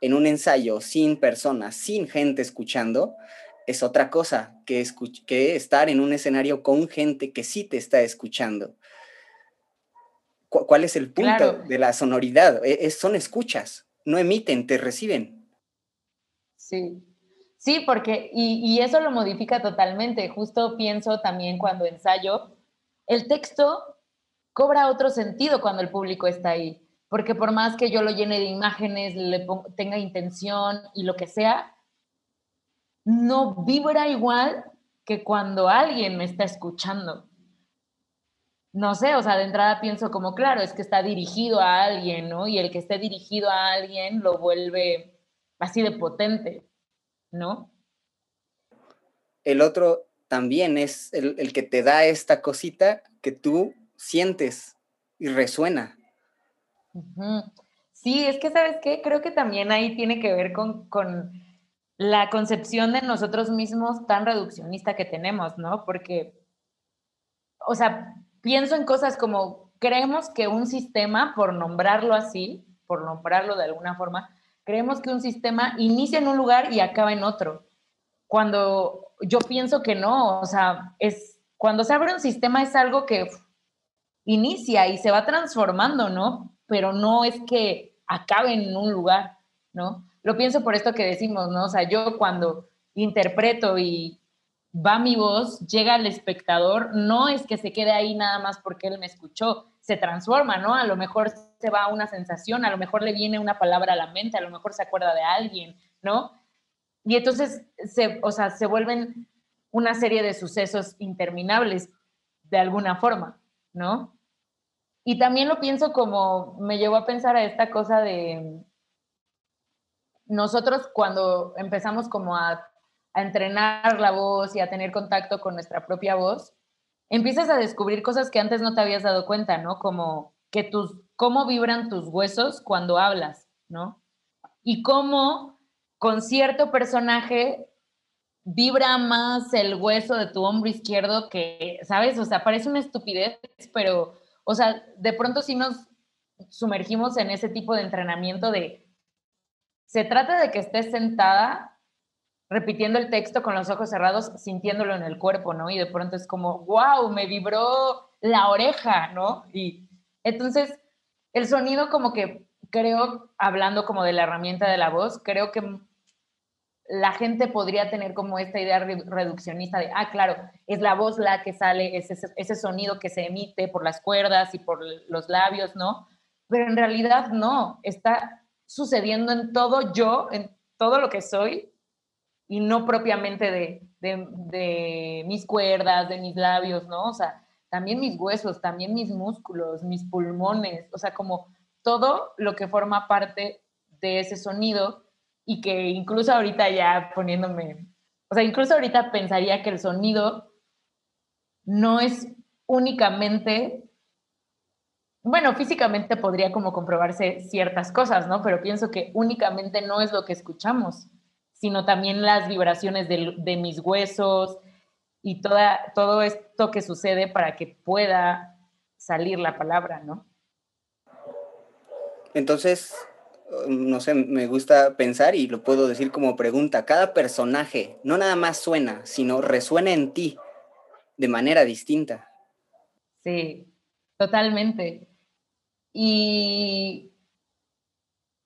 en 0.00 0.14
un 0.14 0.26
ensayo 0.26 0.80
sin 0.80 1.20
personas, 1.20 1.76
sin 1.76 2.08
gente 2.08 2.40
escuchando, 2.40 3.16
es 3.66 3.82
otra 3.82 4.08
cosa 4.08 4.58
que, 4.64 4.82
que 5.26 5.54
estar 5.54 5.90
en 5.90 6.00
un 6.00 6.14
escenario 6.14 6.62
con 6.62 6.88
gente 6.88 7.32
que 7.32 7.44
sí 7.44 7.64
te 7.64 7.76
está 7.76 8.00
escuchando. 8.00 8.76
¿Cuál 10.48 10.84
es 10.84 10.96
el 10.96 11.12
punto 11.12 11.64
de 11.68 11.78
la 11.78 11.92
sonoridad? 11.92 12.64
E, 12.64 12.90
son 12.90 13.14
escuchas, 13.14 13.84
no 14.06 14.16
emiten, 14.16 14.66
te 14.66 14.78
reciben. 14.78 15.46
Sí, 16.56 17.02
Sí, 17.68 17.80
porque, 17.80 18.30
y, 18.32 18.80
eso 18.80 18.98
lo 18.98 19.10
modifica 19.10 19.60
totalmente. 19.60 20.30
Justo 20.30 20.78
pienso 20.78 21.20
también 21.20 21.58
cuando 21.58 21.84
ensayo, 21.84 22.56
el 23.06 23.28
texto 23.28 23.82
cobra 24.54 24.88
otro 24.88 25.10
sentido 25.10 25.60
cuando 25.60 25.82
el 25.82 25.90
público 25.90 26.26
está 26.26 26.48
ahí. 26.48 26.80
Porque 27.10 27.34
por 27.34 27.52
más 27.52 27.76
que 27.76 27.90
yo 27.90 28.00
lo 28.00 28.10
llene 28.10 28.38
de 28.38 28.46
imágenes, 28.46 29.14
le 29.16 29.46
tenga 29.76 29.98
intención 29.98 30.80
y 30.94 31.02
lo 31.02 31.14
que 31.14 31.26
sea, 31.26 31.76
no 33.04 33.56
vibra 33.66 34.08
igual 34.08 34.64
que 35.04 35.22
cuando 35.22 35.68
alguien 35.68 36.16
me 36.16 36.24
está 36.24 36.44
escuchando. 36.44 37.28
No 38.72 38.94
sé, 38.94 39.14
o 39.14 39.22
sea, 39.22 39.36
de 39.36 39.44
entrada 39.44 39.82
pienso 39.82 40.10
como, 40.10 40.34
claro, 40.34 40.62
es 40.62 40.72
que 40.72 40.80
está 40.80 41.02
dirigido 41.02 41.60
a 41.60 41.82
alguien, 41.82 42.30
¿no? 42.30 42.48
Y 42.48 42.56
el 42.56 42.70
que 42.70 42.78
esté 42.78 42.98
dirigido 42.98 43.50
a 43.50 43.72
alguien 43.72 44.20
lo 44.20 44.38
vuelve 44.38 45.20
así 45.58 45.82
de 45.82 45.90
potente. 45.90 46.67
¿No? 47.30 47.70
El 49.44 49.60
otro 49.60 50.06
también 50.28 50.78
es 50.78 51.12
el, 51.12 51.52
que 51.52 51.62
te 51.62 51.82
da 51.82 52.04
esta 52.04 52.42
cosita 52.42 53.02
que 53.22 53.32
tú 53.32 53.74
sientes 53.96 54.76
y 55.18 55.28
resuena. 55.28 55.96
Sí, 57.92 58.26
es 58.26 58.38
que, 58.38 58.50
¿sabes 58.50 58.76
qué? 58.82 59.00
Creo 59.02 59.22
que 59.22 59.30
también 59.30 59.72
ahí 59.72 59.96
tiene 59.96 60.20
que 60.20 60.34
ver 60.34 60.52
con, 60.52 60.88
con, 60.88 61.32
la 61.98 62.30
concepción 62.30 62.92
de 62.92 63.02
nosotros 63.02 63.50
mismos 63.50 64.06
tan 64.06 64.24
reduccionista 64.24 64.94
que 64.94 65.04
tenemos, 65.04 65.58
¿no? 65.58 65.84
Porque, 65.84 66.32
o 67.66 67.74
sea, 67.74 68.14
pienso 68.40 68.76
en 68.76 68.84
cosas 68.84 69.16
como, 69.16 69.72
creemos 69.80 70.30
que 70.30 70.46
un 70.46 70.66
sistema, 70.68 71.32
por 71.34 71.52
nombrarlo 71.52 72.14
así, 72.14 72.64
por 72.86 73.04
nombrarlo 73.04 73.56
de 73.56 73.64
alguna 73.64 73.96
forma, 73.96 74.30
Creemos 74.68 75.00
que 75.00 75.08
un 75.08 75.22
sistema 75.22 75.72
inicia 75.78 76.18
en 76.18 76.28
un 76.28 76.36
lugar 76.36 76.74
y 76.74 76.80
acaba 76.80 77.14
en 77.14 77.22
otro. 77.22 77.66
Cuando 78.26 79.14
yo 79.22 79.38
pienso 79.38 79.82
que 79.82 79.94
no, 79.94 80.40
o 80.40 80.44
sea, 80.44 80.94
es 80.98 81.40
cuando 81.56 81.84
se 81.84 81.94
abre 81.94 82.12
un 82.12 82.20
sistema 82.20 82.62
es 82.62 82.76
algo 82.76 83.06
que 83.06 83.30
inicia 84.26 84.86
y 84.88 84.98
se 84.98 85.10
va 85.10 85.24
transformando, 85.24 86.10
¿no? 86.10 86.54
Pero 86.66 86.92
no 86.92 87.24
es 87.24 87.40
que 87.46 87.98
acabe 88.06 88.52
en 88.52 88.76
un 88.76 88.92
lugar, 88.92 89.38
¿no? 89.72 90.06
Lo 90.22 90.36
pienso 90.36 90.62
por 90.62 90.74
esto 90.74 90.92
que 90.92 91.06
decimos, 91.06 91.48
¿no? 91.48 91.64
O 91.64 91.68
sea, 91.70 91.88
yo 91.88 92.18
cuando 92.18 92.68
interpreto 92.92 93.78
y 93.78 94.20
va 94.74 94.98
mi 94.98 95.16
voz, 95.16 95.60
llega 95.66 95.94
al 95.94 96.06
espectador, 96.06 96.94
no 96.94 97.28
es 97.28 97.46
que 97.46 97.56
se 97.56 97.72
quede 97.72 97.90
ahí 97.90 98.14
nada 98.14 98.38
más 98.38 98.58
porque 98.58 98.88
él 98.88 98.98
me 98.98 99.06
escuchó, 99.06 99.66
se 99.80 99.96
transforma, 99.96 100.58
¿no? 100.58 100.74
A 100.74 100.84
lo 100.84 100.96
mejor 100.96 101.30
se 101.30 101.70
va 101.70 101.88
una 101.88 102.06
sensación, 102.06 102.64
a 102.64 102.70
lo 102.70 102.78
mejor 102.78 103.02
le 103.02 103.12
viene 103.12 103.38
una 103.38 103.58
palabra 103.58 103.94
a 103.94 103.96
la 103.96 104.12
mente, 104.12 104.36
a 104.36 104.42
lo 104.42 104.50
mejor 104.50 104.74
se 104.74 104.82
acuerda 104.82 105.14
de 105.14 105.22
alguien, 105.22 105.76
¿no? 106.02 106.32
Y 107.04 107.16
entonces, 107.16 107.64
se, 107.86 108.20
o 108.22 108.30
sea, 108.30 108.50
se 108.50 108.66
vuelven 108.66 109.26
una 109.70 109.94
serie 109.94 110.22
de 110.22 110.34
sucesos 110.34 110.94
interminables 110.98 111.90
de 112.44 112.58
alguna 112.58 112.96
forma, 112.96 113.40
¿no? 113.72 114.18
Y 115.04 115.18
también 115.18 115.48
lo 115.48 115.58
pienso 115.58 115.92
como, 115.92 116.58
me 116.60 116.76
llevó 116.76 116.96
a 116.96 117.06
pensar 117.06 117.36
a 117.36 117.44
esta 117.44 117.70
cosa 117.70 118.00
de 118.00 118.62
nosotros 120.26 120.90
cuando 120.92 121.54
empezamos 121.56 122.08
como 122.08 122.36
a, 122.36 122.67
a 123.18 123.22
entrenar 123.22 124.00
la 124.00 124.10
voz 124.10 124.54
y 124.54 124.60
a 124.60 124.70
tener 124.70 124.92
contacto 124.92 125.40
con 125.40 125.54
nuestra 125.54 125.86
propia 125.86 126.14
voz, 126.14 126.54
empiezas 127.10 127.48
a 127.48 127.56
descubrir 127.56 128.02
cosas 128.02 128.30
que 128.30 128.40
antes 128.40 128.60
no 128.60 128.74
te 128.74 128.80
habías 128.80 129.02
dado 129.02 129.26
cuenta, 129.26 129.58
¿no? 129.58 129.78
Como 129.78 130.34
que 130.50 130.64
tus, 130.64 131.00
cómo 131.16 131.46
vibran 131.46 131.88
tus 131.88 132.08
huesos 132.08 132.60
cuando 132.60 132.98
hablas, 132.98 133.48
¿no? 133.68 134.02
Y 134.62 134.82
cómo 134.82 135.58
con 135.98 136.22
cierto 136.22 136.70
personaje 136.70 137.68
vibra 138.44 138.96
más 138.98 139.52
el 139.52 139.74
hueso 139.74 140.14
de 140.14 140.28
tu 140.28 140.42
hombro 140.44 140.70
izquierdo 140.70 141.28
que, 141.28 141.80
¿sabes? 141.82 142.18
O 142.18 142.24
sea, 142.24 142.44
parece 142.44 142.68
una 142.68 142.78
estupidez, 142.78 143.38
pero, 143.74 144.14
o 144.44 144.54
sea, 144.54 144.82
de 144.96 145.12
pronto 145.12 145.42
sí 145.42 145.54
nos 145.54 145.88
sumergimos 146.48 147.16
en 147.18 147.30
ese 147.30 147.48
tipo 147.48 147.74
de 147.74 147.82
entrenamiento 147.82 148.50
de, 148.50 148.86
se 149.86 150.04
trata 150.04 150.40
de 150.40 150.50
que 150.50 150.60
estés 150.60 150.90
sentada 150.90 151.77
repitiendo 152.50 152.98
el 152.98 153.10
texto 153.10 153.42
con 153.42 153.54
los 153.54 153.68
ojos 153.70 153.90
cerrados, 153.90 154.32
sintiéndolo 154.36 154.94
en 154.94 155.02
el 155.02 155.18
cuerpo, 155.18 155.54
¿no? 155.54 155.70
Y 155.70 155.78
de 155.78 155.86
pronto 155.86 156.16
es 156.16 156.26
como, 156.26 156.60
wow, 156.60 157.10
me 157.10 157.26
vibró 157.26 158.10
la 158.20 158.48
oreja, 158.48 159.12
¿no? 159.12 159.44
Y 159.52 159.88
entonces, 160.24 160.78
el 161.32 161.46
sonido 161.46 161.90
como 161.90 162.12
que 162.12 162.46
creo, 162.70 163.30
hablando 163.38 163.84
como 163.84 164.02
de 164.02 164.12
la 164.12 164.24
herramienta 164.24 164.70
de 164.70 164.78
la 164.78 164.90
voz, 164.90 165.20
creo 165.22 165.52
que 165.52 165.78
la 166.88 167.12
gente 167.12 167.48
podría 167.48 167.90
tener 167.90 168.14
como 168.14 168.38
esta 168.38 168.60
idea 168.60 168.78
reduccionista 168.78 169.78
de, 169.78 169.90
ah, 169.94 170.10
claro, 170.10 170.36
es 170.66 170.80
la 170.80 170.94
voz 170.94 171.18
la 171.18 171.42
que 171.42 171.52
sale, 171.52 171.96
es 171.96 172.10
ese, 172.10 172.28
ese, 172.36 172.54
sonido 172.54 172.98
que 172.98 173.10
se 173.10 173.26
emite 173.26 173.68
por 173.68 173.84
las 173.84 174.00
cuerdas 174.00 174.54
y 174.54 174.58
por 174.58 174.80
los 175.08 175.28
labios, 175.28 175.76
¿no? 175.76 176.08
Pero 176.48 176.66
en 176.66 176.76
realidad 176.76 177.28
no, 177.28 177.78
está 177.82 178.42
sucediendo 178.66 179.32
en 179.32 179.52
todo 179.52 179.92
yo, 179.92 180.28
en 180.32 180.50
todo 180.78 180.98
lo 180.98 181.10
que 181.10 181.20
soy, 181.20 181.70
y 182.48 182.60
no 182.60 182.86
propiamente 182.86 183.50
de, 183.50 183.88
de, 184.00 185.24
mis 185.26 185.46
cuerdas, 185.46 186.08
de 186.08 186.18
mis 186.18 186.34
labios, 186.34 186.88
¿no? 186.88 187.10
O 187.10 187.12
sea, 187.12 187.44
también 187.68 188.00
mis 188.00 188.18
huesos, 188.18 188.60
también 188.62 188.94
mis 188.94 189.10
músculos, 189.10 189.84
mis 189.84 190.04
pulmones, 190.04 190.88
o 190.92 190.98
sea, 190.98 191.12
como 191.12 191.48
todo 191.82 192.32
lo 192.38 192.56
que 192.56 192.66
forma 192.66 193.06
parte 193.06 193.60
de 194.00 194.20
ese 194.20 194.36
sonido 194.36 195.04
y 195.44 195.60
que 195.60 195.88
incluso 195.88 196.32
ahorita 196.32 196.70
ya 196.70 197.12
poniéndome, 197.14 197.86
o 198.30 198.34
sea, 198.34 198.42
incluso 198.42 198.74
ahorita 198.74 199.12
pensaría 199.12 199.62
que 199.62 199.70
el 199.70 199.78
sonido 199.78 200.50
no 201.64 202.00
es 202.00 202.28
únicamente, 202.66 203.90
bueno, 205.22 205.54
físicamente 205.54 206.16
podría 206.16 206.50
como 206.50 206.72
comprobarse 206.72 207.40
ciertas 207.40 207.92
cosas, 207.92 208.26
¿no? 208.26 208.42
Pero 208.42 208.62
pienso 208.62 208.90
que 208.90 209.10
únicamente 209.12 209.82
no 209.82 210.00
es 210.00 210.12
lo 210.12 210.24
que 210.24 210.32
escuchamos 210.32 211.08
sino 211.58 211.84
también 211.84 212.22
las 212.22 212.48
vibraciones 212.48 213.08
de, 213.08 213.56
mis 213.56 213.80
huesos 213.80 214.58
y 215.22 215.40
toda, 215.40 215.92
todo 215.94 216.22
esto 216.22 216.70
que 216.70 216.82
sucede 216.82 217.28
para 217.28 217.56
que 217.56 217.76
pueda 217.84 218.56
salir 218.96 219.38
la 219.38 219.58
palabra, 219.58 220.00
¿no? 220.00 220.24
Entonces, 222.34 222.94
no 223.66 224.00
sé, 224.00 224.14
me 224.14 224.46
gusta 224.46 224.96
pensar 224.96 225.34
y 225.34 225.48
lo 225.48 225.64
puedo 225.64 225.88
decir 225.88 226.12
como 226.12 226.36
pregunta, 226.36 226.84
cada 226.84 227.14
personaje 227.14 227.98
no 228.04 228.18
nada 228.18 228.36
más 228.36 228.58
suena, 228.58 229.04
sino 229.04 229.40
resuena 229.40 229.92
en 229.92 230.12
ti 230.12 230.36
de 231.16 231.28
manera 231.28 231.64
distinta. 231.64 232.30
Sí, 233.24 233.66
totalmente. 234.16 235.08
Y 235.92 237.07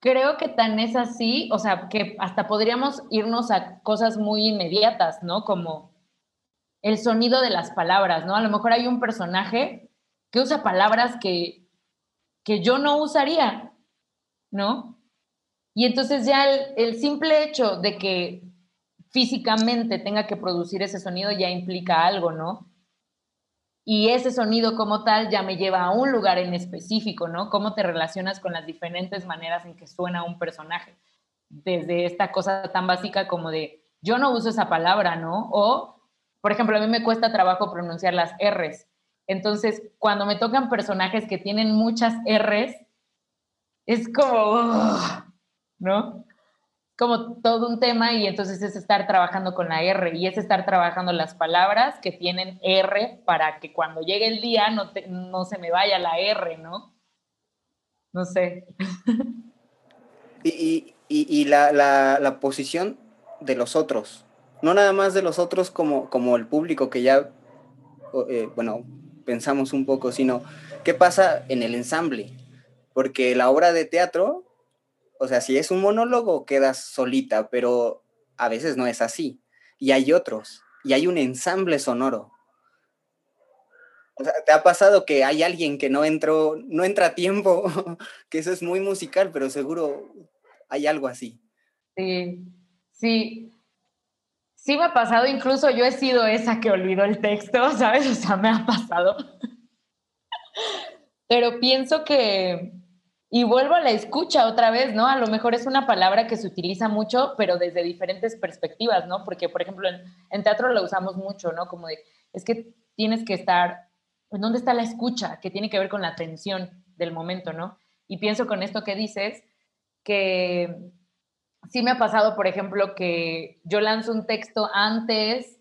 creo 0.03 0.35
que 0.35 0.49
tan 0.49 0.79
es 0.79 0.97
así, 0.97 1.49
o 1.53 1.59
sea, 1.59 1.87
que 1.87 2.17
hasta 2.19 2.45
podríamos 2.45 3.03
irnos 3.09 3.51
a 3.51 3.79
cosas 3.83 4.17
muy 4.17 4.49
inmediatas, 4.49 5.23
¿no? 5.23 5.45
Como 5.45 5.93
el 6.81 6.97
sonido 6.97 7.41
de 7.41 7.49
las 7.49 7.71
palabras, 7.71 8.25
¿no? 8.25 8.35
A 8.35 8.41
lo 8.41 8.49
mejor 8.49 8.73
hay 8.73 8.85
un 8.85 8.99
personaje 8.99 9.89
que 10.29 10.41
usa 10.41 10.61
palabras 10.61 11.15
que, 11.21 11.69
que 12.43 12.61
yo 12.61 12.79
no 12.79 12.97
usaría, 12.97 13.71
¿no? 14.51 14.99
Y 15.73 15.85
entonces 15.85 16.25
ya 16.25 16.49
el, 16.49 16.73
el 16.75 16.99
simple 16.99 17.45
hecho 17.45 17.77
de 17.77 17.97
que 17.97 18.43
físicamente 19.09 19.99
tenga 19.99 20.27
que 20.27 20.35
producir 20.35 20.83
ese 20.83 20.99
sonido 20.99 21.31
ya 21.31 21.49
implica 21.49 22.05
algo, 22.05 22.33
¿no? 22.33 22.72
Y 23.85 24.09
ese 24.09 24.31
sonido 24.31 24.75
como 24.75 25.03
tal 25.03 25.29
ya 25.29 25.43
me 25.43 25.57
lleva 25.57 25.83
a 25.83 25.91
un 25.91 26.11
lugar 26.11 26.37
en 26.37 26.53
específico, 26.53 27.27
¿no? 27.27 27.49
Cómo 27.49 27.73
te 27.73 27.83
relacionas 27.83 28.39
con 28.39 28.53
las 28.53 28.65
diferentes 28.65 29.25
maneras 29.25 29.65
en 29.65 29.75
que 29.75 29.87
suena 29.87 30.23
un 30.23 30.39
personaje. 30.39 30.95
Desde 31.49 32.05
esta 32.05 32.31
cosa 32.31 32.71
tan 32.71 32.87
básica 32.87 33.27
como 33.27 33.51
de, 33.51 33.83
yo 34.01 34.17
no 34.17 34.31
uso 34.31 34.49
esa 34.49 34.69
palabra, 34.69 35.17
¿no? 35.17 35.49
O, 35.51 36.01
por 36.39 36.51
ejemplo, 36.51 36.77
a 36.77 36.79
mí 36.79 36.87
me 36.87 37.03
cuesta 37.03 37.31
trabajo 37.31 37.71
pronunciar 37.71 38.13
las 38.13 38.33
R's. 38.39 38.87
Entonces, 39.27 39.81
cuando 39.99 40.25
me 40.25 40.37
tocan 40.37 40.69
personajes 40.69 41.27
que 41.27 41.37
tienen 41.37 41.73
muchas 41.73 42.13
R's, 42.25 42.75
es 43.85 44.11
como, 44.13 44.77
¿no? 45.79 46.25
Como 46.97 47.41
todo 47.41 47.67
un 47.67 47.79
tema 47.79 48.13
y 48.13 48.27
entonces 48.27 48.61
es 48.61 48.75
estar 48.75 49.07
trabajando 49.07 49.55
con 49.55 49.69
la 49.69 49.81
R 49.81 50.15
y 50.15 50.27
es 50.27 50.37
estar 50.37 50.65
trabajando 50.65 51.11
las 51.11 51.33
palabras 51.33 51.99
que 52.01 52.11
tienen 52.11 52.59
R 52.61 53.21
para 53.25 53.59
que 53.59 53.73
cuando 53.73 54.01
llegue 54.01 54.27
el 54.27 54.41
día 54.41 54.69
no, 54.69 54.91
no 55.09 55.45
se 55.45 55.57
me 55.57 55.71
vaya 55.71 55.97
la 55.97 56.19
R, 56.19 56.57
¿no? 56.57 56.93
No 58.13 58.25
sé. 58.25 58.67
Y, 60.43 60.93
y, 61.07 61.45
la, 61.45 61.71
la, 61.71 62.19
la, 62.19 62.39
posición 62.39 62.97
de 63.39 63.55
los 63.55 63.75
otros, 63.75 64.25
no 64.61 64.73
nada 64.73 64.91
más 64.91 65.13
de 65.13 65.21
los 65.21 65.39
otros 65.39 65.71
como, 65.71 66.09
como 66.09 66.35
el 66.35 66.47
público 66.47 66.89
que 66.89 67.01
ya, 67.01 67.29
eh, 68.29 68.49
bueno, 68.55 68.83
pensamos 69.23 69.73
un 69.73 69.85
poco, 69.85 70.11
sino 70.11 70.43
qué 70.83 70.93
pasa 70.93 71.45
en 71.47 71.63
el 71.63 71.75
ensamble, 71.75 72.31
porque 72.93 73.35
la 73.35 73.49
obra 73.49 73.73
de 73.73 73.85
teatro 73.85 74.43
o 75.23 75.27
sea, 75.29 75.39
si 75.39 75.57
es 75.57 75.71
un 75.71 75.79
monólogo, 75.79 76.45
quedas 76.45 76.83
solita, 76.83 77.49
pero 77.49 78.03
a 78.35 78.49
veces 78.49 78.75
no 78.75 78.87
es 78.87 79.01
así. 79.01 79.41
Y 79.79 79.91
hay 79.91 80.11
otros, 80.11 80.61
y 80.83 80.91
hay 80.91 81.07
un 81.07 81.17
ensamble 81.17 81.79
sonoro. 81.79 82.33
O 84.15 84.23
sea, 84.25 84.33
¿te 84.45 84.51
ha 84.51 84.63
pasado 84.63 85.05
que 85.05 85.23
hay 85.23 85.41
alguien 85.41 85.77
que 85.77 85.89
no 85.89 86.03
entró, 86.03 86.57
no 86.65 86.83
entra 86.83 87.05
a 87.05 87.15
tiempo? 87.15 87.63
que 88.29 88.39
eso 88.39 88.51
es 88.51 88.61
muy 88.61 88.81
musical, 88.81 89.31
pero 89.31 89.49
seguro 89.49 90.13
hay 90.67 90.87
algo 90.87 91.07
así. 91.07 91.39
Sí, 91.95 92.43
sí. 92.91 93.49
Sí 94.55 94.75
me 94.75 94.83
ha 94.83 94.93
pasado, 94.93 95.25
incluso 95.25 95.69
yo 95.69 95.85
he 95.85 95.93
sido 95.93 96.27
esa 96.27 96.59
que 96.59 96.69
olvidó 96.69 97.05
el 97.05 97.21
texto, 97.21 97.71
¿sabes? 97.77 98.07
O 98.07 98.15
sea, 98.15 98.35
me 98.35 98.49
ha 98.49 98.65
pasado. 98.65 99.15
pero 101.29 101.61
pienso 101.61 102.03
que, 102.03 102.73
y 103.35 103.45
vuelvo 103.45 103.73
a 103.73 103.81
la 103.81 103.89
escucha 103.89 104.45
otra 104.45 104.69
vez, 104.69 104.93
¿no? 104.93 105.07
A 105.07 105.17
lo 105.17 105.25
mejor 105.25 105.55
es 105.55 105.65
una 105.65 105.87
palabra 105.87 106.27
que 106.27 106.37
se 106.37 106.45
utiliza 106.45 106.87
mucho, 106.87 107.33
pero 107.35 107.57
desde 107.57 107.81
diferentes 107.81 108.35
perspectivas, 108.35 109.07
¿no? 109.07 109.23
Porque, 109.23 109.49
por 109.49 109.63
ejemplo, 109.63 109.89
en, 110.29 110.43
teatro 110.43 110.71
lo 110.71 110.83
usamos 110.83 111.15
mucho, 111.15 111.51
¿no? 111.51 111.65
Como 111.65 111.87
de, 111.87 111.97
es 112.31 112.45
que 112.45 112.75
tienes 112.93 113.25
que 113.25 113.33
estar, 113.33 113.89
pues, 114.29 114.39
¿dónde 114.39 114.59
está 114.59 114.75
la 114.75 114.83
escucha? 114.83 115.39
Que 115.39 115.49
tiene 115.49 115.71
que 115.71 115.79
ver 115.79 115.89
con 115.89 116.03
la 116.03 116.09
atención 116.09 116.83
del 116.95 117.11
momento, 117.11 117.53
¿no? 117.53 117.79
Y 118.07 118.19
pienso 118.19 118.45
con 118.45 118.61
esto 118.61 118.83
que 118.83 118.93
dices, 118.93 119.43
que 120.03 120.91
sí 121.71 121.81
me 121.81 121.89
ha 121.89 121.97
pasado, 121.97 122.35
por 122.35 122.45
ejemplo, 122.45 122.93
que 122.93 123.61
yo 123.63 123.81
lanzo 123.81 124.11
un 124.11 124.27
texto 124.27 124.69
antes 124.71 125.59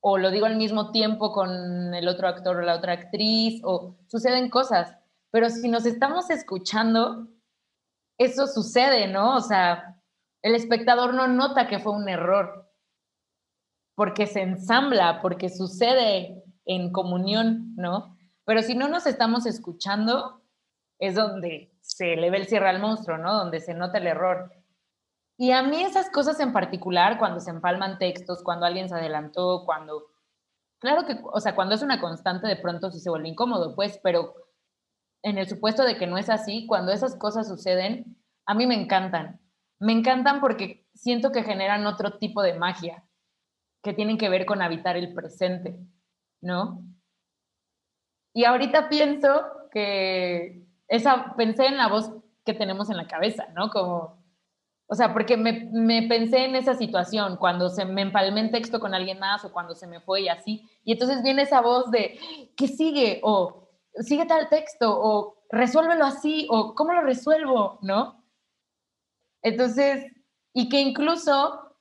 o 0.00 0.18
lo 0.18 0.32
digo 0.32 0.46
al 0.46 0.56
mismo 0.56 0.90
tiempo 0.90 1.30
con 1.30 1.94
el 1.94 2.08
otro 2.08 2.26
actor 2.26 2.56
o 2.56 2.62
la 2.62 2.74
otra 2.74 2.94
actriz, 2.94 3.60
o 3.62 3.94
suceden 4.08 4.50
cosas 4.50 4.96
pero 5.30 5.50
si 5.50 5.68
nos 5.68 5.86
estamos 5.86 6.30
escuchando, 6.30 7.28
eso 8.18 8.46
sucede, 8.46 9.08
¿no? 9.08 9.36
O 9.36 9.40
sea, 9.40 10.00
el 10.42 10.54
espectador 10.54 11.14
no 11.14 11.26
nota 11.28 11.66
que 11.66 11.78
fue 11.78 11.92
un 11.92 12.08
error, 12.08 12.70
porque 13.94 14.26
se 14.26 14.42
ensambla, 14.42 15.20
porque 15.22 15.48
sucede 15.48 16.44
en 16.64 16.92
comunión, 16.92 17.74
¿no? 17.76 18.16
Pero 18.44 18.62
si 18.62 18.74
no 18.74 18.88
nos 18.88 19.06
estamos 19.06 19.46
escuchando, 19.46 20.42
es 20.98 21.14
donde 21.14 21.76
se 21.80 22.16
le 22.16 22.30
ve 22.30 22.38
el 22.38 22.46
cierre 22.46 22.68
al 22.68 22.80
monstruo, 22.80 23.18
¿no? 23.18 23.34
Donde 23.34 23.60
se 23.60 23.74
nota 23.74 23.98
el 23.98 24.06
error. 24.06 24.52
Y 25.38 25.50
a 25.50 25.62
mí 25.62 25.82
esas 25.82 26.10
cosas 26.10 26.40
en 26.40 26.52
particular, 26.52 27.18
cuando 27.18 27.40
se 27.40 27.50
empalman 27.50 27.98
textos, 27.98 28.42
cuando 28.42 28.66
alguien 28.66 28.88
se 28.88 28.94
adelantó, 28.94 29.64
cuando, 29.66 30.06
claro 30.78 31.04
que, 31.06 31.18
o 31.22 31.40
sea, 31.40 31.54
cuando 31.54 31.74
es 31.74 31.82
una 31.82 32.00
constante 32.00 32.46
de 32.46 32.56
pronto 32.56 32.90
sí 32.90 33.00
se 33.00 33.10
vuelve 33.10 33.28
incómodo, 33.28 33.74
pues, 33.74 33.98
pero 34.02 34.34
en 35.26 35.38
el 35.38 35.48
supuesto 35.48 35.82
de 35.82 35.96
que 35.96 36.06
no 36.06 36.18
es 36.18 36.30
así, 36.30 36.66
cuando 36.68 36.92
esas 36.92 37.16
cosas 37.16 37.48
suceden, 37.48 38.16
a 38.46 38.54
mí 38.54 38.64
me 38.64 38.80
encantan. 38.80 39.40
Me 39.80 39.92
encantan 39.92 40.40
porque 40.40 40.86
siento 40.94 41.32
que 41.32 41.42
generan 41.42 41.84
otro 41.84 42.16
tipo 42.16 42.42
de 42.42 42.54
magia 42.54 43.02
que 43.82 43.92
tienen 43.92 44.18
que 44.18 44.28
ver 44.28 44.46
con 44.46 44.62
habitar 44.62 44.96
el 44.96 45.12
presente, 45.14 45.80
¿no? 46.40 46.80
Y 48.34 48.44
ahorita 48.44 48.88
pienso 48.88 49.42
que 49.72 50.64
esa, 50.86 51.34
pensé 51.36 51.66
en 51.66 51.76
la 51.76 51.88
voz 51.88 52.12
que 52.44 52.54
tenemos 52.54 52.88
en 52.88 52.96
la 52.96 53.08
cabeza, 53.08 53.48
¿no? 53.52 53.70
Como, 53.70 54.22
o 54.86 54.94
sea, 54.94 55.12
porque 55.12 55.36
me, 55.36 55.68
me, 55.72 56.06
pensé 56.06 56.44
en 56.44 56.54
esa 56.54 56.76
situación, 56.76 57.36
cuando 57.36 57.68
se 57.68 57.84
me 57.84 58.02
empalmé 58.02 58.42
en 58.42 58.52
texto 58.52 58.78
con 58.78 58.94
alguien 58.94 59.18
más 59.18 59.44
o 59.44 59.52
cuando 59.52 59.74
se 59.74 59.88
me 59.88 60.00
fue 60.00 60.20
y 60.20 60.28
así, 60.28 60.70
y 60.84 60.92
entonces 60.92 61.20
viene 61.24 61.42
esa 61.42 61.60
voz 61.60 61.90
de, 61.90 62.16
¿qué 62.56 62.68
sigue? 62.68 63.18
O 63.24 63.65
sigue 64.00 64.26
tal 64.26 64.48
texto, 64.48 64.98
o 64.98 65.36
resuélvelo 65.50 66.04
así, 66.04 66.46
o 66.50 66.74
¿cómo 66.74 66.92
lo 66.92 67.02
resuelvo? 67.02 67.78
¿No? 67.82 68.24
Entonces, 69.42 70.04
y 70.52 70.68
que 70.68 70.80
incluso 70.80 71.76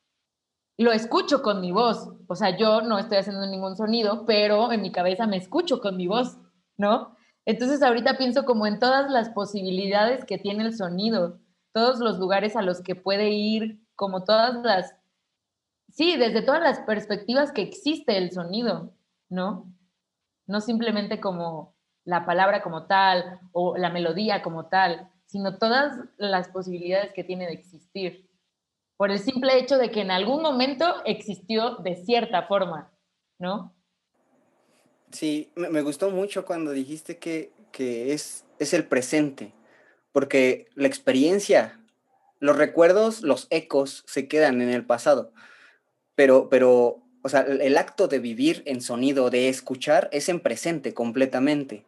lo 0.77 0.91
escucho 0.91 1.41
con 1.41 1.61
mi 1.61 1.71
voz, 1.71 2.09
o 2.27 2.35
sea, 2.35 2.57
yo 2.57 2.81
no 2.81 2.99
estoy 2.99 3.17
haciendo 3.17 3.45
ningún 3.47 3.77
sonido, 3.77 4.25
pero 4.25 4.71
en 4.71 4.81
mi 4.81 4.91
cabeza 4.91 5.25
me 5.25 5.37
escucho 5.37 5.79
con 5.79 5.95
mi 5.95 6.07
voz, 6.07 6.37
¿no? 6.77 7.15
Entonces 7.45 7.81
ahorita 7.81 8.17
pienso 8.17 8.43
como 8.43 8.67
en 8.67 8.79
todas 8.79 9.09
las 9.09 9.29
posibilidades 9.29 10.25
que 10.25 10.37
tiene 10.37 10.63
el 10.63 10.75
sonido, 10.75 11.39
todos 11.73 11.99
los 11.99 12.17
lugares 12.17 12.55
a 12.55 12.61
los 12.61 12.81
que 12.81 12.95
puede 12.95 13.29
ir, 13.29 13.85
como 13.95 14.23
todas 14.23 14.55
las, 14.63 14.95
sí, 15.89 16.17
desde 16.17 16.41
todas 16.41 16.61
las 16.61 16.79
perspectivas 16.81 17.51
que 17.51 17.61
existe 17.61 18.17
el 18.17 18.31
sonido, 18.31 18.93
¿no? 19.29 19.71
No 20.47 20.59
simplemente 20.59 21.19
como 21.19 21.74
la 22.05 22.25
palabra 22.25 22.61
como 22.61 22.85
tal 22.85 23.39
o 23.51 23.77
la 23.77 23.89
melodía 23.89 24.41
como 24.41 24.67
tal, 24.67 25.09
sino 25.25 25.57
todas 25.57 25.97
las 26.17 26.47
posibilidades 26.47 27.11
que 27.13 27.23
tiene 27.23 27.47
de 27.47 27.53
existir, 27.53 28.29
por 28.95 29.11
el 29.11 29.19
simple 29.19 29.57
hecho 29.57 29.77
de 29.77 29.91
que 29.91 30.01
en 30.01 30.11
algún 30.11 30.41
momento 30.41 30.85
existió 31.03 31.75
de 31.77 31.95
cierta 31.95 32.43
forma, 32.43 32.91
¿no? 33.39 33.73
Sí, 35.11 35.51
me 35.55 35.81
gustó 35.81 36.09
mucho 36.11 36.45
cuando 36.45 36.71
dijiste 36.71 37.17
que, 37.17 37.51
es, 37.77 38.45
es 38.59 38.73
el 38.73 38.85
presente, 38.85 39.53
porque 40.11 40.67
la 40.75 40.87
experiencia, 40.87 41.79
los 42.39 42.55
recuerdos, 42.57 43.21
los 43.21 43.47
ecos 43.49 44.03
se 44.07 44.27
quedan 44.27 44.61
en 44.61 44.69
el 44.69 44.85
pasado, 44.85 45.33
pero, 46.15 46.47
pero, 46.49 47.01
o 47.21 47.29
sea, 47.29 47.41
el 47.41 47.77
acto 47.77 48.07
de 48.07 48.19
vivir 48.19 48.63
en 48.65 48.79
sonido, 48.79 49.29
de 49.29 49.49
escuchar, 49.49 50.09
es 50.13 50.29
en 50.29 50.39
presente 50.39 50.93
completamente. 50.93 51.83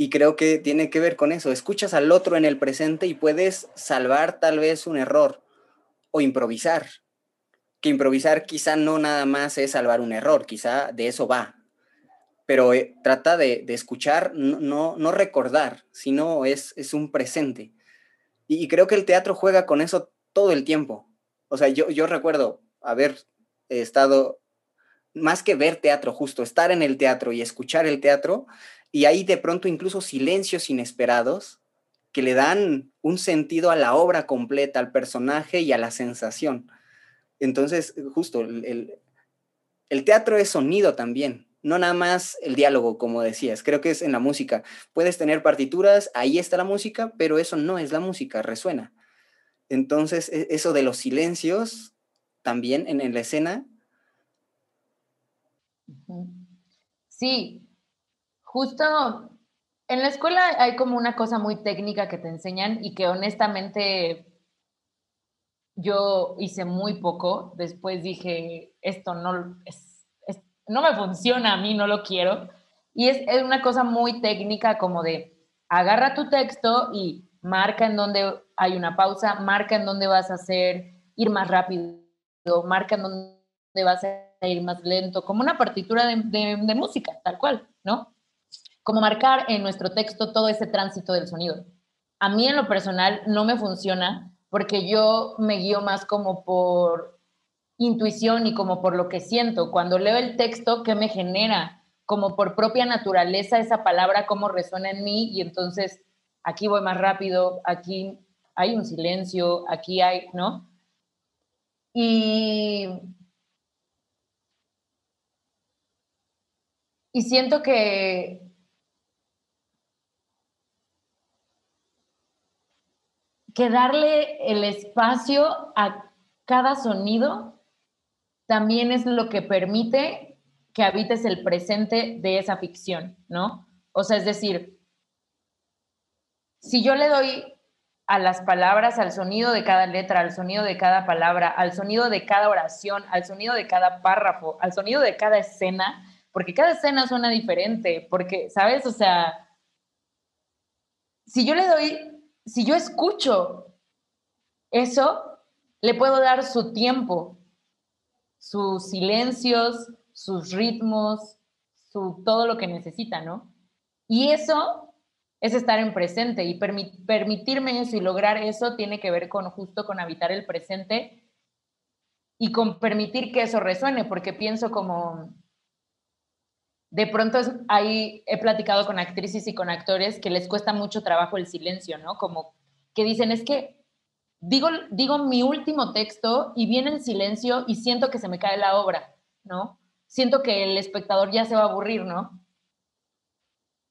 Y 0.00 0.08
creo 0.08 0.34
que 0.34 0.56
tiene 0.56 0.88
que 0.88 0.98
ver 0.98 1.14
con 1.14 1.30
eso. 1.30 1.52
Escuchas 1.52 1.92
al 1.92 2.10
otro 2.10 2.38
en 2.38 2.46
el 2.46 2.56
presente 2.56 3.06
y 3.06 3.12
puedes 3.12 3.68
salvar 3.74 4.40
tal 4.40 4.58
vez 4.58 4.86
un 4.86 4.96
error 4.96 5.42
o 6.10 6.22
improvisar. 6.22 6.86
Que 7.82 7.90
improvisar 7.90 8.46
quizá 8.46 8.76
no 8.76 8.98
nada 8.98 9.26
más 9.26 9.58
es 9.58 9.72
salvar 9.72 10.00
un 10.00 10.14
error, 10.14 10.46
quizá 10.46 10.90
de 10.92 11.08
eso 11.08 11.28
va. 11.28 11.56
Pero 12.46 12.72
eh, 12.72 12.94
trata 13.04 13.36
de, 13.36 13.62
escuchar, 13.68 14.32
no, 14.34 14.96
no, 14.96 15.12
recordar, 15.12 15.84
sino 15.90 16.46
es, 16.46 16.72
es 16.76 16.94
un 16.94 17.12
presente. 17.12 17.74
Y, 18.46 18.68
creo 18.68 18.86
que 18.86 18.94
el 18.94 19.04
teatro 19.04 19.34
juega 19.34 19.66
con 19.66 19.82
eso 19.82 20.10
todo 20.32 20.50
el 20.52 20.64
tiempo. 20.64 21.10
O 21.48 21.58
sea, 21.58 21.68
yo, 21.68 21.90
yo 21.90 22.06
recuerdo 22.06 22.62
haber 22.80 23.18
estado, 23.68 24.40
más 25.12 25.42
que 25.42 25.56
ver 25.56 25.76
teatro, 25.76 26.14
justo 26.14 26.42
estar 26.42 26.70
en 26.70 26.80
el 26.80 26.96
teatro 26.96 27.32
y 27.32 27.42
escuchar 27.42 27.84
el 27.84 28.00
teatro, 28.00 28.46
y 28.92 29.04
hay 29.04 29.24
de 29.24 29.36
pronto 29.36 29.68
incluso 29.68 30.00
silencios 30.00 30.70
inesperados 30.70 31.60
que 32.12 32.22
le 32.22 32.34
dan 32.34 32.92
un 33.02 33.18
sentido 33.18 33.70
a 33.70 33.76
la 33.76 33.94
obra 33.94 34.26
completa, 34.26 34.80
al 34.80 34.90
personaje 34.90 35.60
y 35.60 35.72
a 35.72 35.78
la 35.78 35.90
sensación. 35.90 36.70
Entonces, 37.38 37.94
justo, 38.12 38.40
el, 38.40 38.98
el 39.88 40.04
teatro 40.04 40.36
es 40.36 40.50
sonido 40.50 40.94
también, 40.94 41.48
no 41.62 41.78
nada 41.78 41.94
más 41.94 42.36
el 42.42 42.54
diálogo, 42.54 42.98
como 42.98 43.22
decías, 43.22 43.62
creo 43.62 43.80
que 43.80 43.90
es 43.90 44.02
en 44.02 44.12
la 44.12 44.18
música. 44.18 44.62
Puedes 44.92 45.18
tener 45.18 45.42
partituras, 45.42 46.10
ahí 46.14 46.38
está 46.38 46.56
la 46.56 46.64
música, 46.64 47.12
pero 47.16 47.38
eso 47.38 47.56
no 47.56 47.78
es 47.78 47.92
la 47.92 48.00
música, 48.00 48.42
resuena. 48.42 48.92
Entonces, 49.68 50.28
e, 50.30 50.48
eso 50.50 50.72
de 50.72 50.82
los 50.82 50.96
silencios, 50.96 51.94
también 52.42 52.86
en, 52.88 53.00
en 53.00 53.14
la 53.14 53.20
escena. 53.20 53.66
Sí, 57.08 57.69
Justo 58.52 59.30
en 59.86 60.02
la 60.02 60.08
escuela 60.08 60.40
hay 60.58 60.74
como 60.74 60.96
una 60.96 61.14
cosa 61.14 61.38
muy 61.38 61.62
técnica 61.62 62.08
que 62.08 62.18
te 62.18 62.26
enseñan 62.26 62.84
y 62.84 62.96
que 62.96 63.06
honestamente 63.06 64.26
yo 65.76 66.34
hice 66.36 66.64
muy 66.64 67.00
poco. 67.00 67.52
Después 67.54 68.02
dije, 68.02 68.74
esto 68.82 69.14
no, 69.14 69.56
no 70.66 70.82
me 70.82 70.96
funciona, 70.96 71.52
a 71.52 71.58
mí 71.58 71.74
no 71.74 71.86
lo 71.86 72.02
quiero. 72.02 72.48
Y 72.92 73.08
es, 73.08 73.18
es, 73.28 73.40
una 73.44 73.62
cosa 73.62 73.84
muy 73.84 74.20
técnica 74.20 74.78
como 74.78 75.04
de 75.04 75.48
agarra 75.68 76.14
tu 76.14 76.28
texto 76.28 76.90
y 76.92 77.30
marca 77.42 77.86
en 77.86 77.94
dónde 77.94 78.34
hay 78.56 78.76
una 78.76 78.96
pausa, 78.96 79.36
marca 79.36 79.76
en 79.76 79.84
dónde 79.84 80.08
vas 80.08 80.28
a 80.28 80.34
hacer, 80.34 80.92
ir 81.14 81.30
más 81.30 81.46
rápido, 81.46 82.00
marca 82.64 82.96
en 82.96 83.02
dónde 83.02 83.84
vas 83.84 84.02
a 84.02 84.48
ir 84.48 84.60
más 84.64 84.80
lento, 84.82 85.24
como 85.24 85.40
una 85.40 85.56
partitura 85.56 86.04
de, 86.04 86.16
de 86.60 86.74
música, 86.74 87.12
tal 87.22 87.38
cual, 87.38 87.68
¿no? 87.84 88.12
Como 88.82 89.00
marcar 89.00 89.44
en 89.48 89.62
nuestro 89.62 89.92
texto 89.92 90.32
todo 90.32 90.48
ese 90.48 90.66
tránsito 90.66 91.12
del 91.12 91.28
sonido. 91.28 91.64
A 92.18 92.28
mí 92.28 92.46
en 92.46 92.56
lo 92.56 92.68
personal 92.68 93.22
no 93.26 93.44
me 93.44 93.56
funciona 93.56 94.32
porque 94.48 94.88
yo 94.88 95.36
me 95.38 95.56
guío 95.56 95.80
más 95.80 96.04
como 96.04 96.44
por 96.44 97.18
intuición 97.78 98.46
y 98.46 98.54
como 98.54 98.82
por 98.82 98.96
lo 98.96 99.08
que 99.08 99.20
siento. 99.20 99.70
Cuando 99.70 99.98
leo 99.98 100.16
el 100.16 100.36
texto, 100.36 100.82
¿qué 100.82 100.94
me 100.94 101.08
genera? 101.08 101.84
Como 102.04 102.36
por 102.36 102.54
propia 102.54 102.84
naturaleza 102.84 103.58
esa 103.58 103.84
palabra, 103.84 104.26
cómo 104.26 104.48
resuena 104.48 104.90
en 104.90 105.04
mí 105.04 105.30
y 105.32 105.40
entonces 105.40 106.02
aquí 106.42 106.66
voy 106.66 106.82
más 106.82 106.98
rápido, 106.98 107.60
aquí 107.64 108.18
hay 108.54 108.74
un 108.74 108.84
silencio, 108.84 109.64
aquí 109.68 110.00
hay, 110.02 110.26
¿no? 110.34 110.68
Y, 111.94 112.86
y 117.12 117.22
siento 117.22 117.62
que 117.62 118.49
que 123.60 123.68
darle 123.68 124.38
el 124.50 124.64
espacio 124.64 125.44
a 125.76 126.10
cada 126.46 126.76
sonido 126.76 127.62
también 128.46 128.90
es 128.90 129.04
lo 129.04 129.28
que 129.28 129.42
permite 129.42 130.38
que 130.72 130.82
habites 130.82 131.26
el 131.26 131.44
presente 131.44 132.16
de 132.22 132.38
esa 132.38 132.56
ficción, 132.56 133.18
¿no? 133.28 133.68
O 133.92 134.02
sea, 134.02 134.16
es 134.16 134.24
decir, 134.24 134.80
si 136.62 136.82
yo 136.82 136.94
le 136.94 137.10
doy 137.10 137.54
a 138.06 138.18
las 138.18 138.40
palabras, 138.40 138.98
al 138.98 139.12
sonido 139.12 139.52
de 139.52 139.62
cada 139.62 139.86
letra, 139.86 140.20
al 140.20 140.32
sonido 140.32 140.64
de 140.64 140.78
cada 140.78 141.04
palabra, 141.04 141.48
al 141.48 141.74
sonido 141.74 142.08
de 142.08 142.24
cada 142.24 142.48
oración, 142.48 143.04
al 143.10 143.26
sonido 143.26 143.52
de 143.52 143.66
cada 143.66 144.00
párrafo, 144.00 144.56
al 144.62 144.72
sonido 144.72 145.02
de 145.02 145.18
cada 145.18 145.36
escena, 145.36 146.02
porque 146.32 146.54
cada 146.54 146.70
escena 146.70 147.06
suena 147.06 147.28
diferente, 147.28 148.06
porque, 148.08 148.48
¿sabes? 148.48 148.86
O 148.86 148.90
sea, 148.90 149.50
si 151.26 151.44
yo 151.44 151.54
le 151.54 151.68
doy 151.68 152.19
si 152.50 152.64
yo 152.64 152.74
escucho 152.74 153.66
eso, 154.72 155.38
le 155.80 155.94
puedo 155.94 156.18
dar 156.20 156.44
su 156.44 156.72
tiempo, 156.72 157.38
sus 158.38 158.90
silencios, 158.90 159.88
sus 160.12 160.50
ritmos, 160.50 161.38
su, 161.74 162.22
todo 162.24 162.46
lo 162.46 162.56
que 162.56 162.66
necesita, 162.66 163.22
¿no? 163.22 163.52
Y 164.08 164.32
eso 164.32 164.94
es 165.40 165.54
estar 165.54 165.78
en 165.78 165.94
presente 165.94 166.44
y 166.44 166.58
permitirme 166.58 167.80
eso 167.80 167.96
y 167.96 168.00
lograr 168.00 168.36
eso 168.36 168.74
tiene 168.74 168.98
que 168.98 169.10
ver 169.10 169.28
con 169.28 169.48
justo 169.50 169.86
con 169.86 170.00
habitar 170.00 170.32
el 170.32 170.44
presente 170.44 171.24
y 172.36 172.50
con 172.52 172.80
permitir 172.80 173.32
que 173.32 173.42
eso 173.42 173.60
resuene, 173.60 174.04
porque 174.04 174.32
pienso 174.32 174.70
como 174.70 175.32
de 176.90 177.06
pronto 177.06 177.38
ahí 177.68 178.22
he 178.26 178.38
platicado 178.38 178.84
con 178.84 178.98
actrices 178.98 179.46
y 179.46 179.54
con 179.54 179.70
actores 179.70 180.18
que 180.18 180.30
les 180.30 180.48
cuesta 180.48 180.72
mucho 180.72 181.02
trabajo 181.02 181.36
el 181.36 181.46
silencio, 181.46 181.98
¿no? 181.98 182.16
Como 182.16 182.54
que 182.94 183.04
dicen, 183.04 183.30
es 183.30 183.44
que 183.44 183.76
digo, 184.40 184.68
digo 184.90 185.18
mi 185.18 185.42
último 185.42 185.92
texto 185.92 186.52
y 186.56 186.66
viene 186.66 186.90
el 186.90 187.00
silencio 187.00 187.64
y 187.68 187.76
siento 187.76 188.10
que 188.10 188.18
se 188.18 188.28
me 188.28 188.40
cae 188.40 188.58
la 188.58 188.76
obra, 188.76 189.14
¿no? 189.44 189.78
Siento 190.06 190.42
que 190.42 190.64
el 190.64 190.76
espectador 190.76 191.30
ya 191.30 191.44
se 191.44 191.54
va 191.54 191.62
a 191.62 191.70
aburrir, 191.70 192.04
¿no? 192.04 192.40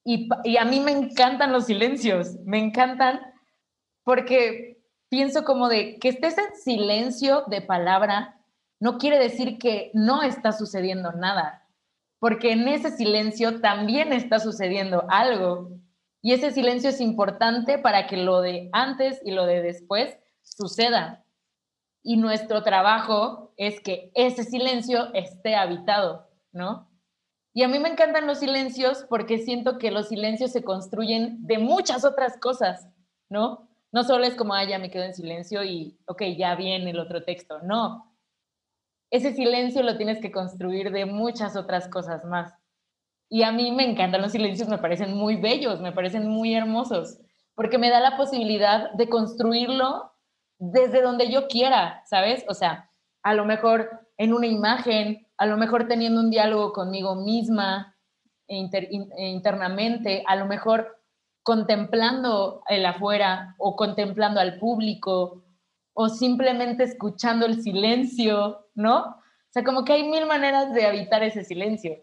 Y, 0.04 0.28
y 0.44 0.58
a 0.58 0.66
mí 0.66 0.82
me 0.82 0.92
encantan 0.92 1.54
los 1.54 1.66
silencios, 1.66 2.36
me 2.44 2.58
encantan 2.58 3.22
porque 4.04 4.82
pienso 5.08 5.46
como 5.46 5.70
de 5.70 6.00
que 6.00 6.10
estés 6.10 6.38
en 6.38 6.56
silencio 6.56 7.44
de 7.48 7.62
palabra 7.62 8.40
no 8.80 8.98
quiere 8.98 9.20
decir 9.20 9.58
que 9.58 9.92
no 9.94 10.24
está 10.24 10.52
sucediendo 10.52 11.12
nada, 11.12 11.59
porque 12.20 12.52
en 12.52 12.68
ese 12.68 12.92
silencio 12.92 13.62
también 13.62 14.14
está 14.14 14.40
sucediendo 14.40 15.06
algo. 15.10 15.72
Y 16.22 16.34
ese 16.34 16.52
silencio 16.52 16.90
es 16.90 17.00
importante 17.00 17.78
para 17.78 18.08
que 18.08 18.18
lo 18.18 18.42
de 18.42 18.70
antes 18.74 19.22
y 19.24 19.32
lo 19.32 19.46
de 19.46 19.62
después 19.62 20.18
suceda. 20.42 21.24
Y 22.04 22.18
nuestro 22.18 22.62
trabajo 22.64 23.54
es 23.58 23.80
que 23.80 24.12
ese 24.16 24.44
silencio 24.44 25.14
esté 25.14 25.56
habitado, 25.56 26.30
¿no? 26.52 26.90
Y 27.54 27.64
a 27.64 27.68
mí 27.68 27.80
me 27.80 27.90
encantan 27.90 28.28
los 28.28 28.40
silencios 28.40 29.06
porque 29.10 29.40
siento 29.40 29.78
que 29.78 29.92
los 29.92 30.10
silencios 30.10 30.52
se 30.52 30.64
construyen 30.64 31.46
de 31.46 31.58
muchas 31.58 32.06
otras 32.06 32.38
cosas, 32.38 32.88
¿no? 33.30 33.70
No 33.92 34.04
solo 34.04 34.26
es 34.26 34.36
como, 34.36 34.54
ah, 34.54 34.64
ya 34.66 34.78
me 34.78 34.92
quedo 34.92 35.04
en 35.04 35.16
silencio 35.16 35.64
y, 35.64 35.98
ok, 36.06 36.24
ya 36.38 36.56
viene 36.56 36.92
el 36.92 37.00
otro 37.00 37.24
texto. 37.24 37.60
No. 37.64 38.09
Ese 39.12 39.34
silencio 39.34 39.82
lo 39.84 39.98
tienes 39.98 40.20
que 40.20 40.32
construir 40.32 40.92
de 40.92 41.06
muchas 41.06 41.56
otras 41.56 41.88
cosas 41.88 42.24
más. 42.26 42.54
Y 43.30 43.44
a 43.44 43.52
mí 43.52 43.72
me 43.72 43.90
encantan 43.90 44.22
los 44.22 44.32
silencios, 44.32 44.70
me 44.70 44.78
parecen 44.78 45.16
muy 45.16 45.36
bellos, 45.36 45.82
me 45.82 45.92
parecen 45.92 46.28
muy 46.28 46.56
hermosos, 46.56 47.20
porque 47.56 47.78
me 47.78 47.90
da 47.90 48.00
la 48.00 48.18
posibilidad 48.18 48.92
de 48.94 49.10
construirlo 49.10 50.12
desde 50.58 51.02
donde 51.02 51.32
yo 51.32 51.48
quiera, 51.48 52.04
¿sabes? 52.06 52.44
O 52.48 52.54
sea, 52.54 52.90
a 53.24 53.34
lo 53.34 53.46
mejor 53.46 54.08
en 54.18 54.34
una 54.34 54.48
imagen, 54.48 55.28
a 55.38 55.46
lo 55.46 55.58
mejor 55.58 55.88
teniendo 55.88 56.20
un 56.20 56.30
diálogo 56.30 56.74
conmigo 56.74 57.16
misma 57.16 57.96
e 58.48 58.68
e 59.18 59.28
internamente, 59.28 60.24
a 60.28 60.36
lo 60.36 60.46
mejor 60.46 61.00
contemplando 61.44 62.64
el 62.68 62.86
afuera 62.86 63.56
o 63.58 63.76
contemplando 63.76 64.40
al 64.40 64.60
público 64.60 65.44
o 65.94 66.10
simplemente 66.10 66.84
escuchando 66.84 67.46
el 67.46 67.62
silencio, 67.62 68.68
¿no? 68.76 69.00
O 69.00 69.52
sea, 69.52 69.64
como 69.64 69.84
que 69.84 69.94
hay 69.94 70.08
mil 70.08 70.26
maneras 70.26 70.74
de 70.74 70.86
habitar 70.86 71.24
ese 71.24 71.44
silencio. 71.44 71.98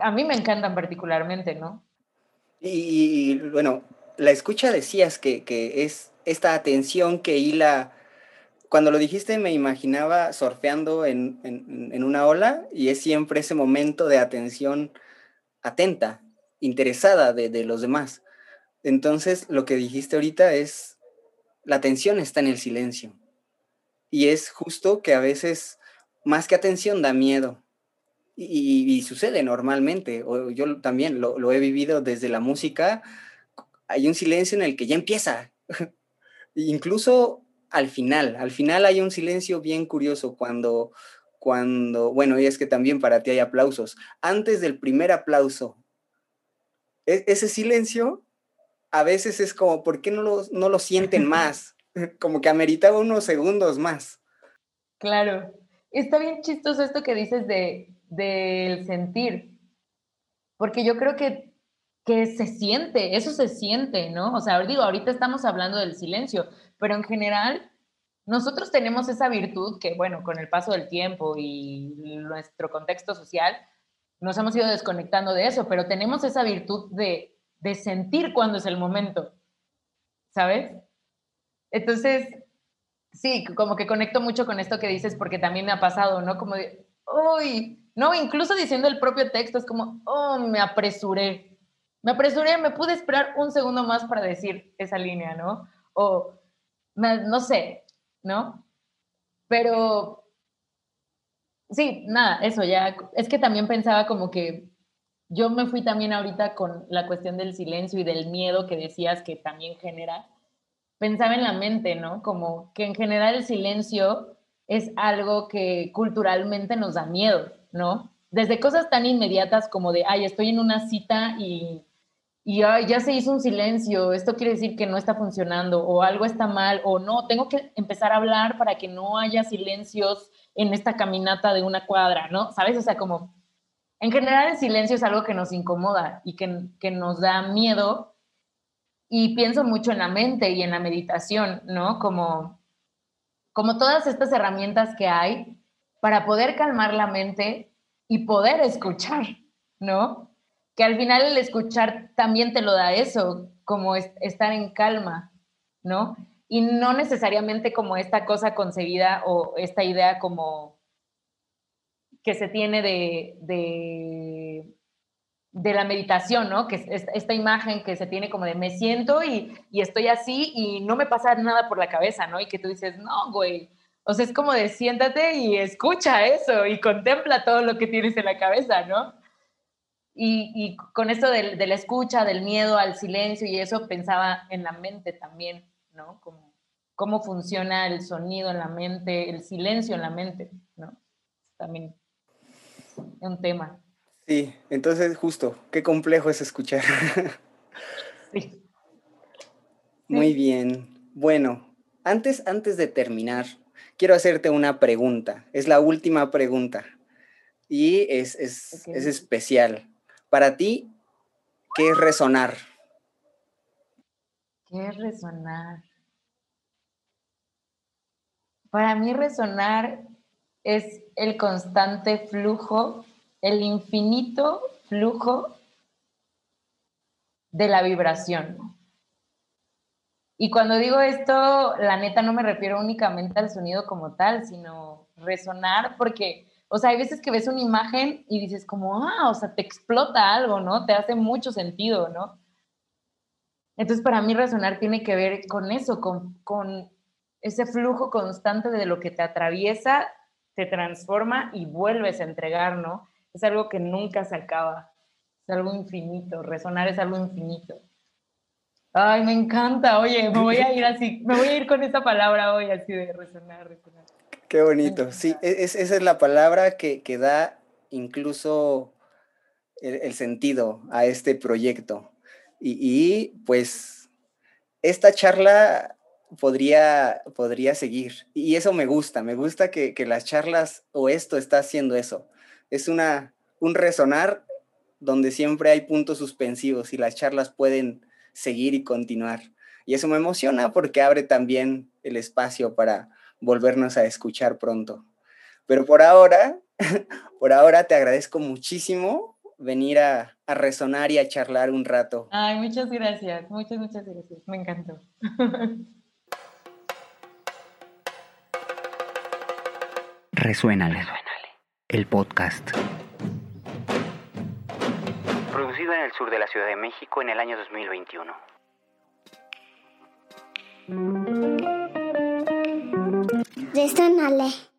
A 0.00 0.10
mí 0.10 0.24
me 0.24 0.34
encantan 0.34 0.74
particularmente, 0.74 1.54
¿no? 1.54 1.84
Y, 2.60 3.38
bueno, 3.50 3.82
la 4.16 4.30
escucha 4.30 4.72
decías 4.72 5.18
que, 5.18 5.44
que, 5.44 5.84
es 5.84 6.12
esta 6.24 6.54
atención 6.54 7.20
que 7.20 7.38
hila, 7.38 7.92
cuando 8.68 8.90
lo 8.90 8.98
dijiste 8.98 9.38
me 9.38 9.52
imaginaba 9.52 10.32
surfeando 10.32 11.04
en, 11.04 11.38
en, 11.44 11.90
en 11.92 12.02
una 12.02 12.26
ola 12.26 12.66
y 12.72 12.88
es 12.88 13.00
siempre 13.00 13.40
ese 13.40 13.54
momento 13.54 14.08
de 14.08 14.18
atención 14.18 14.92
atenta, 15.62 16.22
interesada 16.60 17.32
de, 17.32 17.64
los 17.64 17.80
demás. 17.80 18.22
Entonces, 18.82 19.46
lo 19.48 19.64
que 19.64 19.76
dijiste 19.76 20.16
ahorita 20.16 20.54
es, 20.54 20.95
la 21.66 21.76
atención 21.76 22.18
está 22.18 22.40
en 22.40 22.46
el 22.46 22.58
silencio. 22.58 23.12
Y 24.10 24.28
es 24.28 24.50
justo 24.50 25.02
que 25.02 25.14
a 25.14 25.20
veces, 25.20 25.78
más 26.24 26.46
que 26.46 26.54
atención, 26.54 27.02
da 27.02 27.12
miedo. 27.12 27.62
Y, 28.36 29.02
sucede 29.02 29.42
normalmente. 29.42 30.22
O 30.24 30.50
yo 30.50 30.80
también 30.80 31.20
lo, 31.20 31.52
he 31.52 31.58
vivido 31.58 32.00
desde 32.00 32.28
la 32.28 32.38
música. 32.38 33.02
Hay 33.88 34.06
un 34.06 34.14
silencio 34.14 34.56
en 34.56 34.62
el 34.62 34.76
que 34.76 34.86
ya 34.86 34.94
empieza. 34.94 35.52
Incluso 36.54 37.42
al 37.70 37.88
final, 37.88 38.36
al 38.36 38.52
final 38.52 38.86
hay 38.86 39.00
un 39.00 39.10
silencio 39.10 39.60
bien 39.60 39.86
curioso 39.86 40.36
cuando, 40.36 40.92
cuando, 41.40 42.12
bueno, 42.12 42.38
y 42.38 42.46
es 42.46 42.58
que 42.58 42.66
también 42.66 43.00
para 43.00 43.22
ti 43.24 43.32
hay 43.32 43.40
aplausos. 43.40 43.96
Antes 44.20 44.60
del 44.60 44.78
primer 44.78 45.10
aplauso, 45.10 45.76
e-, 47.06 47.24
ese 47.26 47.48
silencio 47.48 48.25
a 48.98 49.02
veces 49.02 49.40
es 49.40 49.54
como, 49.54 49.82
¿por 49.82 50.00
qué 50.00 50.10
no 50.10 50.22
lo, 50.22 50.42
no 50.52 50.68
lo 50.68 50.78
sienten 50.78 51.24
más? 51.28 51.76
como 52.20 52.40
que 52.40 52.48
ameritaba 52.48 52.98
unos 52.98 53.24
segundos 53.24 53.78
más. 53.78 54.20
Claro. 54.98 55.52
Está 55.90 56.18
bien 56.18 56.42
chistoso 56.42 56.82
esto 56.82 57.02
que 57.02 57.14
dices 57.14 57.46
de, 57.46 57.94
del 58.08 58.84
sentir, 58.86 59.56
porque 60.58 60.84
yo 60.84 60.96
creo 60.96 61.16
que, 61.16 61.54
que 62.04 62.26
se 62.26 62.46
siente, 62.46 63.16
eso 63.16 63.30
se 63.30 63.48
siente, 63.48 64.10
¿no? 64.10 64.34
O 64.34 64.40
sea, 64.40 64.60
digo, 64.66 64.82
ahorita 64.82 65.10
estamos 65.10 65.44
hablando 65.44 65.78
del 65.78 65.94
silencio, 65.94 66.48
pero 66.78 66.94
en 66.94 67.04
general 67.04 67.70
nosotros 68.26 68.70
tenemos 68.70 69.08
esa 69.08 69.28
virtud 69.28 69.78
que, 69.80 69.94
bueno, 69.94 70.22
con 70.22 70.38
el 70.38 70.48
paso 70.48 70.72
del 70.72 70.88
tiempo 70.88 71.34
y 71.38 72.16
nuestro 72.18 72.68
contexto 72.70 73.14
social, 73.14 73.56
nos 74.20 74.36
hemos 74.36 74.56
ido 74.56 74.66
desconectando 74.66 75.32
de 75.32 75.46
eso, 75.46 75.68
pero 75.68 75.86
tenemos 75.86 76.24
esa 76.24 76.42
virtud 76.42 76.90
de, 76.92 77.35
sentir 77.74 78.32
cuándo 78.32 78.58
es 78.58 78.66
el 78.66 78.76
momento, 78.76 79.34
¿sabes? 80.34 80.72
Entonces, 81.70 82.28
sí, 83.12 83.44
como 83.54 83.76
que 83.76 83.86
conecto 83.86 84.20
mucho 84.20 84.46
con 84.46 84.60
esto 84.60 84.78
que 84.78 84.88
dices 84.88 85.16
porque 85.16 85.38
también 85.38 85.66
me 85.66 85.72
ha 85.72 85.80
pasado, 85.80 86.22
¿no? 86.22 86.38
Como 86.38 86.54
de, 86.54 86.86
uy, 87.38 87.90
no, 87.94 88.14
incluso 88.14 88.54
diciendo 88.54 88.88
el 88.88 88.98
propio 88.98 89.30
texto 89.30 89.58
es 89.58 89.66
como, 89.66 90.00
oh, 90.04 90.38
me 90.38 90.60
apresuré. 90.60 91.58
Me 92.02 92.12
apresuré, 92.12 92.58
me 92.58 92.70
pude 92.70 92.92
esperar 92.92 93.34
un 93.36 93.50
segundo 93.50 93.82
más 93.82 94.04
para 94.04 94.22
decir 94.22 94.74
esa 94.78 94.98
línea, 94.98 95.34
¿no? 95.34 95.68
O, 95.94 96.34
no 96.94 97.40
sé, 97.40 97.84
¿no? 98.22 98.64
Pero 99.48 100.26
Sí, 101.70 102.04
nada, 102.06 102.38
eso 102.44 102.62
ya. 102.62 102.96
Es 103.14 103.28
que 103.28 103.38
también 103.38 103.66
pensaba 103.66 104.06
como 104.06 104.30
que 104.30 104.68
yo 105.28 105.50
me 105.50 105.66
fui 105.66 105.82
también 105.82 106.12
ahorita 106.12 106.54
con 106.54 106.86
la 106.88 107.06
cuestión 107.06 107.36
del 107.36 107.54
silencio 107.54 107.98
y 107.98 108.04
del 108.04 108.26
miedo 108.26 108.66
que 108.66 108.76
decías 108.76 109.22
que 109.22 109.36
también 109.36 109.76
genera. 109.78 110.26
Pensaba 110.98 111.34
en 111.34 111.42
la 111.42 111.52
mente, 111.52 111.94
¿no? 111.96 112.22
Como 112.22 112.72
que 112.74 112.84
en 112.84 112.94
general 112.94 113.34
el 113.34 113.44
silencio 113.44 114.36
es 114.68 114.92
algo 114.96 115.48
que 115.48 115.90
culturalmente 115.92 116.76
nos 116.76 116.94
da 116.94 117.06
miedo, 117.06 117.52
¿no? 117.72 118.12
Desde 118.30 118.60
cosas 118.60 118.88
tan 118.90 119.06
inmediatas 119.06 119.68
como 119.68 119.92
de, 119.92 120.04
ay, 120.06 120.24
estoy 120.24 120.50
en 120.50 120.58
una 120.58 120.88
cita 120.88 121.36
y, 121.38 121.84
y 122.44 122.60
ya 122.60 123.00
se 123.00 123.12
hizo 123.12 123.32
un 123.32 123.40
silencio, 123.40 124.12
esto 124.12 124.36
quiere 124.36 124.52
decir 124.52 124.76
que 124.76 124.86
no 124.86 124.96
está 124.96 125.14
funcionando 125.14 125.84
o 125.84 126.02
algo 126.02 126.24
está 126.24 126.46
mal 126.46 126.80
o 126.84 126.98
no, 126.98 127.26
tengo 127.26 127.48
que 127.48 127.72
empezar 127.76 128.12
a 128.12 128.16
hablar 128.16 128.58
para 128.58 128.78
que 128.78 128.88
no 128.88 129.18
haya 129.18 129.44
silencios 129.44 130.30
en 130.54 130.72
esta 130.72 130.96
caminata 130.96 131.52
de 131.52 131.62
una 131.62 131.86
cuadra, 131.86 132.28
¿no? 132.30 132.52
¿Sabes? 132.52 132.76
O 132.76 132.82
sea, 132.82 132.96
como 132.96 133.35
en 134.00 134.12
general 134.12 134.48
el 134.48 134.56
silencio 134.56 134.96
es 134.96 135.02
algo 135.02 135.24
que 135.24 135.34
nos 135.34 135.52
incomoda 135.52 136.20
y 136.24 136.36
que, 136.36 136.90
nos 136.90 137.20
da 137.20 137.42
miedo 137.42 138.14
y 139.08 139.34
pienso 139.34 139.64
mucho 139.64 139.92
en 139.92 139.98
la 139.98 140.08
mente 140.08 140.50
y 140.50 140.62
en 140.62 140.70
la 140.70 140.80
meditación, 140.80 141.62
¿no? 141.64 141.98
Como, 141.98 142.60
como 143.52 143.78
todas 143.78 144.06
estas 144.06 144.32
herramientas 144.32 144.94
que 144.96 145.08
hay 145.08 145.58
para 146.00 146.26
poder 146.26 146.56
calmar 146.56 146.92
la 146.92 147.06
mente 147.06 147.72
y 148.08 148.26
poder 148.26 148.60
escuchar, 148.60 149.24
¿no? 149.78 150.30
Que 150.74 150.84
al 150.84 150.96
final 150.96 151.22
el 151.22 151.38
escuchar 151.38 152.10
también 152.14 152.52
te 152.52 152.62
lo 152.62 152.72
da 152.72 152.92
eso, 152.92 153.50
como 153.64 153.96
estar 153.96 154.52
en 154.52 154.70
calma, 154.70 155.32
¿no? 155.82 156.16
y 156.48 156.60
no 156.60 156.92
necesariamente 156.92 157.72
como 157.72 157.96
esta 157.96 158.24
cosa 158.24 158.54
concebida 158.54 159.22
o 159.26 159.54
esta 159.56 159.82
idea 159.82 160.18
como 160.18 160.75
que 162.26 162.34
se 162.34 162.48
tiene 162.48 162.82
de, 162.82 163.38
de, 165.52 165.72
la 165.72 165.84
meditación, 165.84 166.50
¿no? 166.50 166.66
Que 166.66 166.74
es 166.74 167.06
esta 167.14 167.32
imagen 167.32 167.84
que 167.84 167.96
se 167.96 168.06
tiene 168.06 168.28
como 168.28 168.44
de 168.44 168.54
me 168.54 168.76
siento 168.76 169.22
y, 169.22 169.56
y, 169.70 169.80
estoy 169.80 170.08
así 170.08 170.52
y 170.54 170.80
no 170.80 170.96
me 170.96 171.06
pasa 171.06 171.34
nada 171.36 171.68
por 171.68 171.78
la 171.78 171.88
cabeza, 171.88 172.26
¿no? 172.26 172.40
Y 172.40 172.48
que 172.48 172.58
tú 172.58 172.68
dices, 172.68 172.98
no, 172.98 173.30
güey. 173.32 173.70
O 174.02 174.12
sea, 174.12 174.24
es 174.24 174.34
como 174.34 174.52
de 174.52 174.68
siéntate 174.68 175.36
y 175.36 175.56
escucha 175.56 176.26
eso 176.26 176.66
y 176.66 176.80
contempla 176.80 177.44
todo 177.44 177.62
lo 177.62 177.78
que 177.78 177.86
tienes 177.86 178.16
en 178.16 178.24
la 178.24 178.38
cabeza, 178.38 178.84
¿no? 178.86 179.14
Y, 180.14 180.52
y 180.54 180.76
con 180.76 181.08
esto 181.10 181.30
de, 181.30 181.56
de 181.56 181.66
la 181.66 181.76
escucha, 181.76 182.24
del 182.24 182.42
miedo 182.42 182.76
al 182.76 182.96
silencio 182.96 183.46
y 183.46 183.58
eso 183.60 183.86
pensaba 183.88 184.42
en 184.50 184.62
la 184.64 184.72
mente 184.72 185.12
también 185.12 185.64
¿no? 185.92 186.20
Como 186.20 186.54
cómo 186.96 187.22
funciona 187.22 187.86
el 187.86 188.02
sonido 188.02 188.50
en 188.50 188.58
la 188.58 188.68
mente, 188.68 189.30
el 189.30 189.42
silencio 189.42 189.94
en 189.94 190.02
la 190.02 190.10
mente, 190.10 190.50
¿no? 190.76 190.96
También 191.56 191.94
un 192.98 193.40
tema. 193.40 193.80
Sí, 194.26 194.54
entonces 194.70 195.16
justo, 195.16 195.56
qué 195.70 195.82
complejo 195.82 196.30
es 196.30 196.40
escuchar. 196.40 196.82
sí. 198.32 198.62
Muy 200.08 200.34
bien. 200.34 201.10
Bueno, 201.14 201.74
antes, 202.04 202.46
antes 202.46 202.76
de 202.76 202.86
terminar, 202.86 203.46
quiero 203.96 204.14
hacerte 204.14 204.50
una 204.50 204.78
pregunta. 204.80 205.44
Es 205.52 205.68
la 205.68 205.80
última 205.80 206.30
pregunta. 206.30 206.84
Y 207.68 208.06
es, 208.10 208.34
es, 208.36 208.86
es 208.86 209.06
especial. 209.06 209.88
Para 210.28 210.56
ti, 210.56 210.92
¿qué 211.74 211.90
es 211.90 211.96
resonar? 211.96 212.56
¿Qué 214.68 214.86
es 214.86 214.96
resonar? 214.96 215.82
Para 218.70 218.94
mí 218.96 219.14
resonar 219.14 220.06
es 220.66 221.00
el 221.14 221.36
constante 221.36 222.26
flujo, 222.26 223.04
el 223.40 223.62
infinito 223.62 224.62
flujo 224.88 225.56
de 227.52 227.68
la 227.68 227.82
vibración. 227.82 228.76
Y 230.36 230.50
cuando 230.50 230.76
digo 230.76 230.98
esto, 230.98 231.76
la 231.78 231.96
neta 231.98 232.20
no 232.20 232.32
me 232.32 232.42
refiero 232.42 232.80
únicamente 232.80 233.38
al 233.38 233.48
sonido 233.48 233.86
como 233.86 234.16
tal, 234.16 234.44
sino 234.44 235.06
resonar, 235.14 235.96
porque, 235.96 236.50
o 236.66 236.78
sea, 236.78 236.90
hay 236.90 236.98
veces 236.98 237.20
que 237.20 237.30
ves 237.30 237.46
una 237.46 237.60
imagen 237.60 238.26
y 238.28 238.40
dices 238.40 238.66
como, 238.66 239.06
ah, 239.06 239.30
o 239.30 239.34
sea, 239.34 239.54
te 239.54 239.62
explota 239.62 240.34
algo, 240.34 240.58
¿no? 240.58 240.84
Te 240.84 240.94
hace 240.94 241.14
mucho 241.14 241.52
sentido, 241.52 242.08
¿no? 242.08 242.40
Entonces, 243.76 244.02
para 244.02 244.20
mí 244.20 244.34
resonar 244.34 244.80
tiene 244.80 245.04
que 245.04 245.14
ver 245.14 245.46
con 245.46 245.70
eso, 245.70 246.00
con, 246.00 246.34
con 246.42 246.90
ese 247.40 247.66
flujo 247.66 248.10
constante 248.10 248.68
de 248.68 248.84
lo 248.84 248.98
que 248.98 249.12
te 249.12 249.22
atraviesa, 249.22 250.08
te 250.56 250.66
transforma 250.66 251.50
y 251.52 251.66
vuelves 251.66 252.20
a 252.20 252.24
entregar, 252.24 252.78
¿no? 252.78 253.08
Es 253.32 253.44
algo 253.44 253.68
que 253.68 253.78
nunca 253.78 254.24
se 254.24 254.34
acaba, 254.34 254.90
es 255.46 255.54
algo 255.54 255.74
infinito, 255.74 256.42
resonar 256.42 256.88
es 256.88 256.98
algo 256.98 257.18
infinito. 257.18 257.80
Ay, 258.92 259.24
me 259.24 259.32
encanta. 259.32 260.00
Oye, 260.00 260.30
me 260.30 260.40
voy 260.40 260.56
a 260.56 260.72
ir 260.72 260.84
así, 260.84 261.22
me 261.24 261.36
voy 261.36 261.48
a 261.48 261.56
ir 261.56 261.66
con 261.66 261.82
esa 261.82 262.02
palabra 262.02 262.54
hoy, 262.54 262.70
así 262.70 262.92
de 262.92 263.12
resonar, 263.12 263.68
resonar. 263.68 264.04
Qué 264.48 264.62
bonito. 264.62 265.12
Sí, 265.12 265.36
es, 265.42 265.76
esa 265.76 265.96
es 265.96 266.02
la 266.02 266.16
palabra 266.18 266.78
que, 266.78 267.02
que 267.02 267.18
da 267.18 267.58
incluso 267.90 268.94
el, 269.80 270.14
sentido 270.14 270.80
a 270.90 271.04
este 271.04 271.34
proyecto. 271.34 272.10
Y, 272.58 273.42
pues 273.44 274.08
esta 274.82 275.12
charla 275.12 275.95
podría, 276.38 277.22
podría 277.34 277.74
seguir. 277.74 278.26
Y 278.34 278.56
eso 278.56 278.72
me 278.72 278.86
gusta, 278.86 279.22
me 279.22 279.34
gusta 279.34 279.70
que, 279.70 279.94
que 279.94 280.06
las 280.06 280.24
charlas 280.24 280.84
o 280.92 281.08
esto 281.08 281.36
está 281.36 281.58
haciendo 281.58 281.96
eso. 281.96 282.28
Es 282.70 282.88
una, 282.88 283.34
un 283.60 283.74
resonar 283.74 284.44
donde 285.00 285.30
siempre 285.30 285.70
hay 285.70 285.82
puntos 285.82 286.18
suspensivos 286.18 286.92
y 286.92 286.96
las 286.96 287.14
charlas 287.14 287.50
pueden 287.50 288.06
seguir 288.32 288.74
y 288.74 288.84
continuar. 288.84 289.40
Y 289.84 289.94
eso 289.94 290.08
me 290.08 290.16
emociona 290.16 290.72
porque 290.72 291.02
abre 291.02 291.22
también 291.22 291.90
el 292.02 292.16
espacio 292.16 292.74
para 292.74 293.08
volvernos 293.40 293.96
a 293.96 294.04
escuchar 294.04 294.58
pronto. 294.58 295.04
Pero 295.66 295.84
por 295.84 296.02
ahora, 296.02 296.58
por 297.40 297.52
ahora 297.52 297.84
te 297.84 297.94
agradezco 297.94 298.38
muchísimo 298.38 299.36
venir 299.58 299.98
a, 299.98 300.36
a 300.46 300.54
resonar 300.54 301.10
y 301.10 301.18
a 301.18 301.28
charlar 301.28 301.70
un 301.70 301.84
rato. 301.84 302.28
Ay, 302.30 302.58
muchas 302.58 302.90
gracias, 302.90 303.48
muchas, 303.50 303.78
muchas 303.78 304.04
gracias. 304.04 304.40
Me 304.46 304.56
encantó. 304.56 305.00
Resuénale. 310.46 311.04
El 311.88 312.06
podcast. 312.06 312.70
en 315.92 316.02
el 316.04 316.12
sur 316.12 316.30
de 316.30 316.38
la 316.38 316.46
Ciudad 316.46 316.68
de 316.68 316.76
México 316.76 317.20
en 317.20 317.30
el 317.30 317.40
año 317.40 317.56
2021. 317.58 318.32
Resónale. 323.74 324.75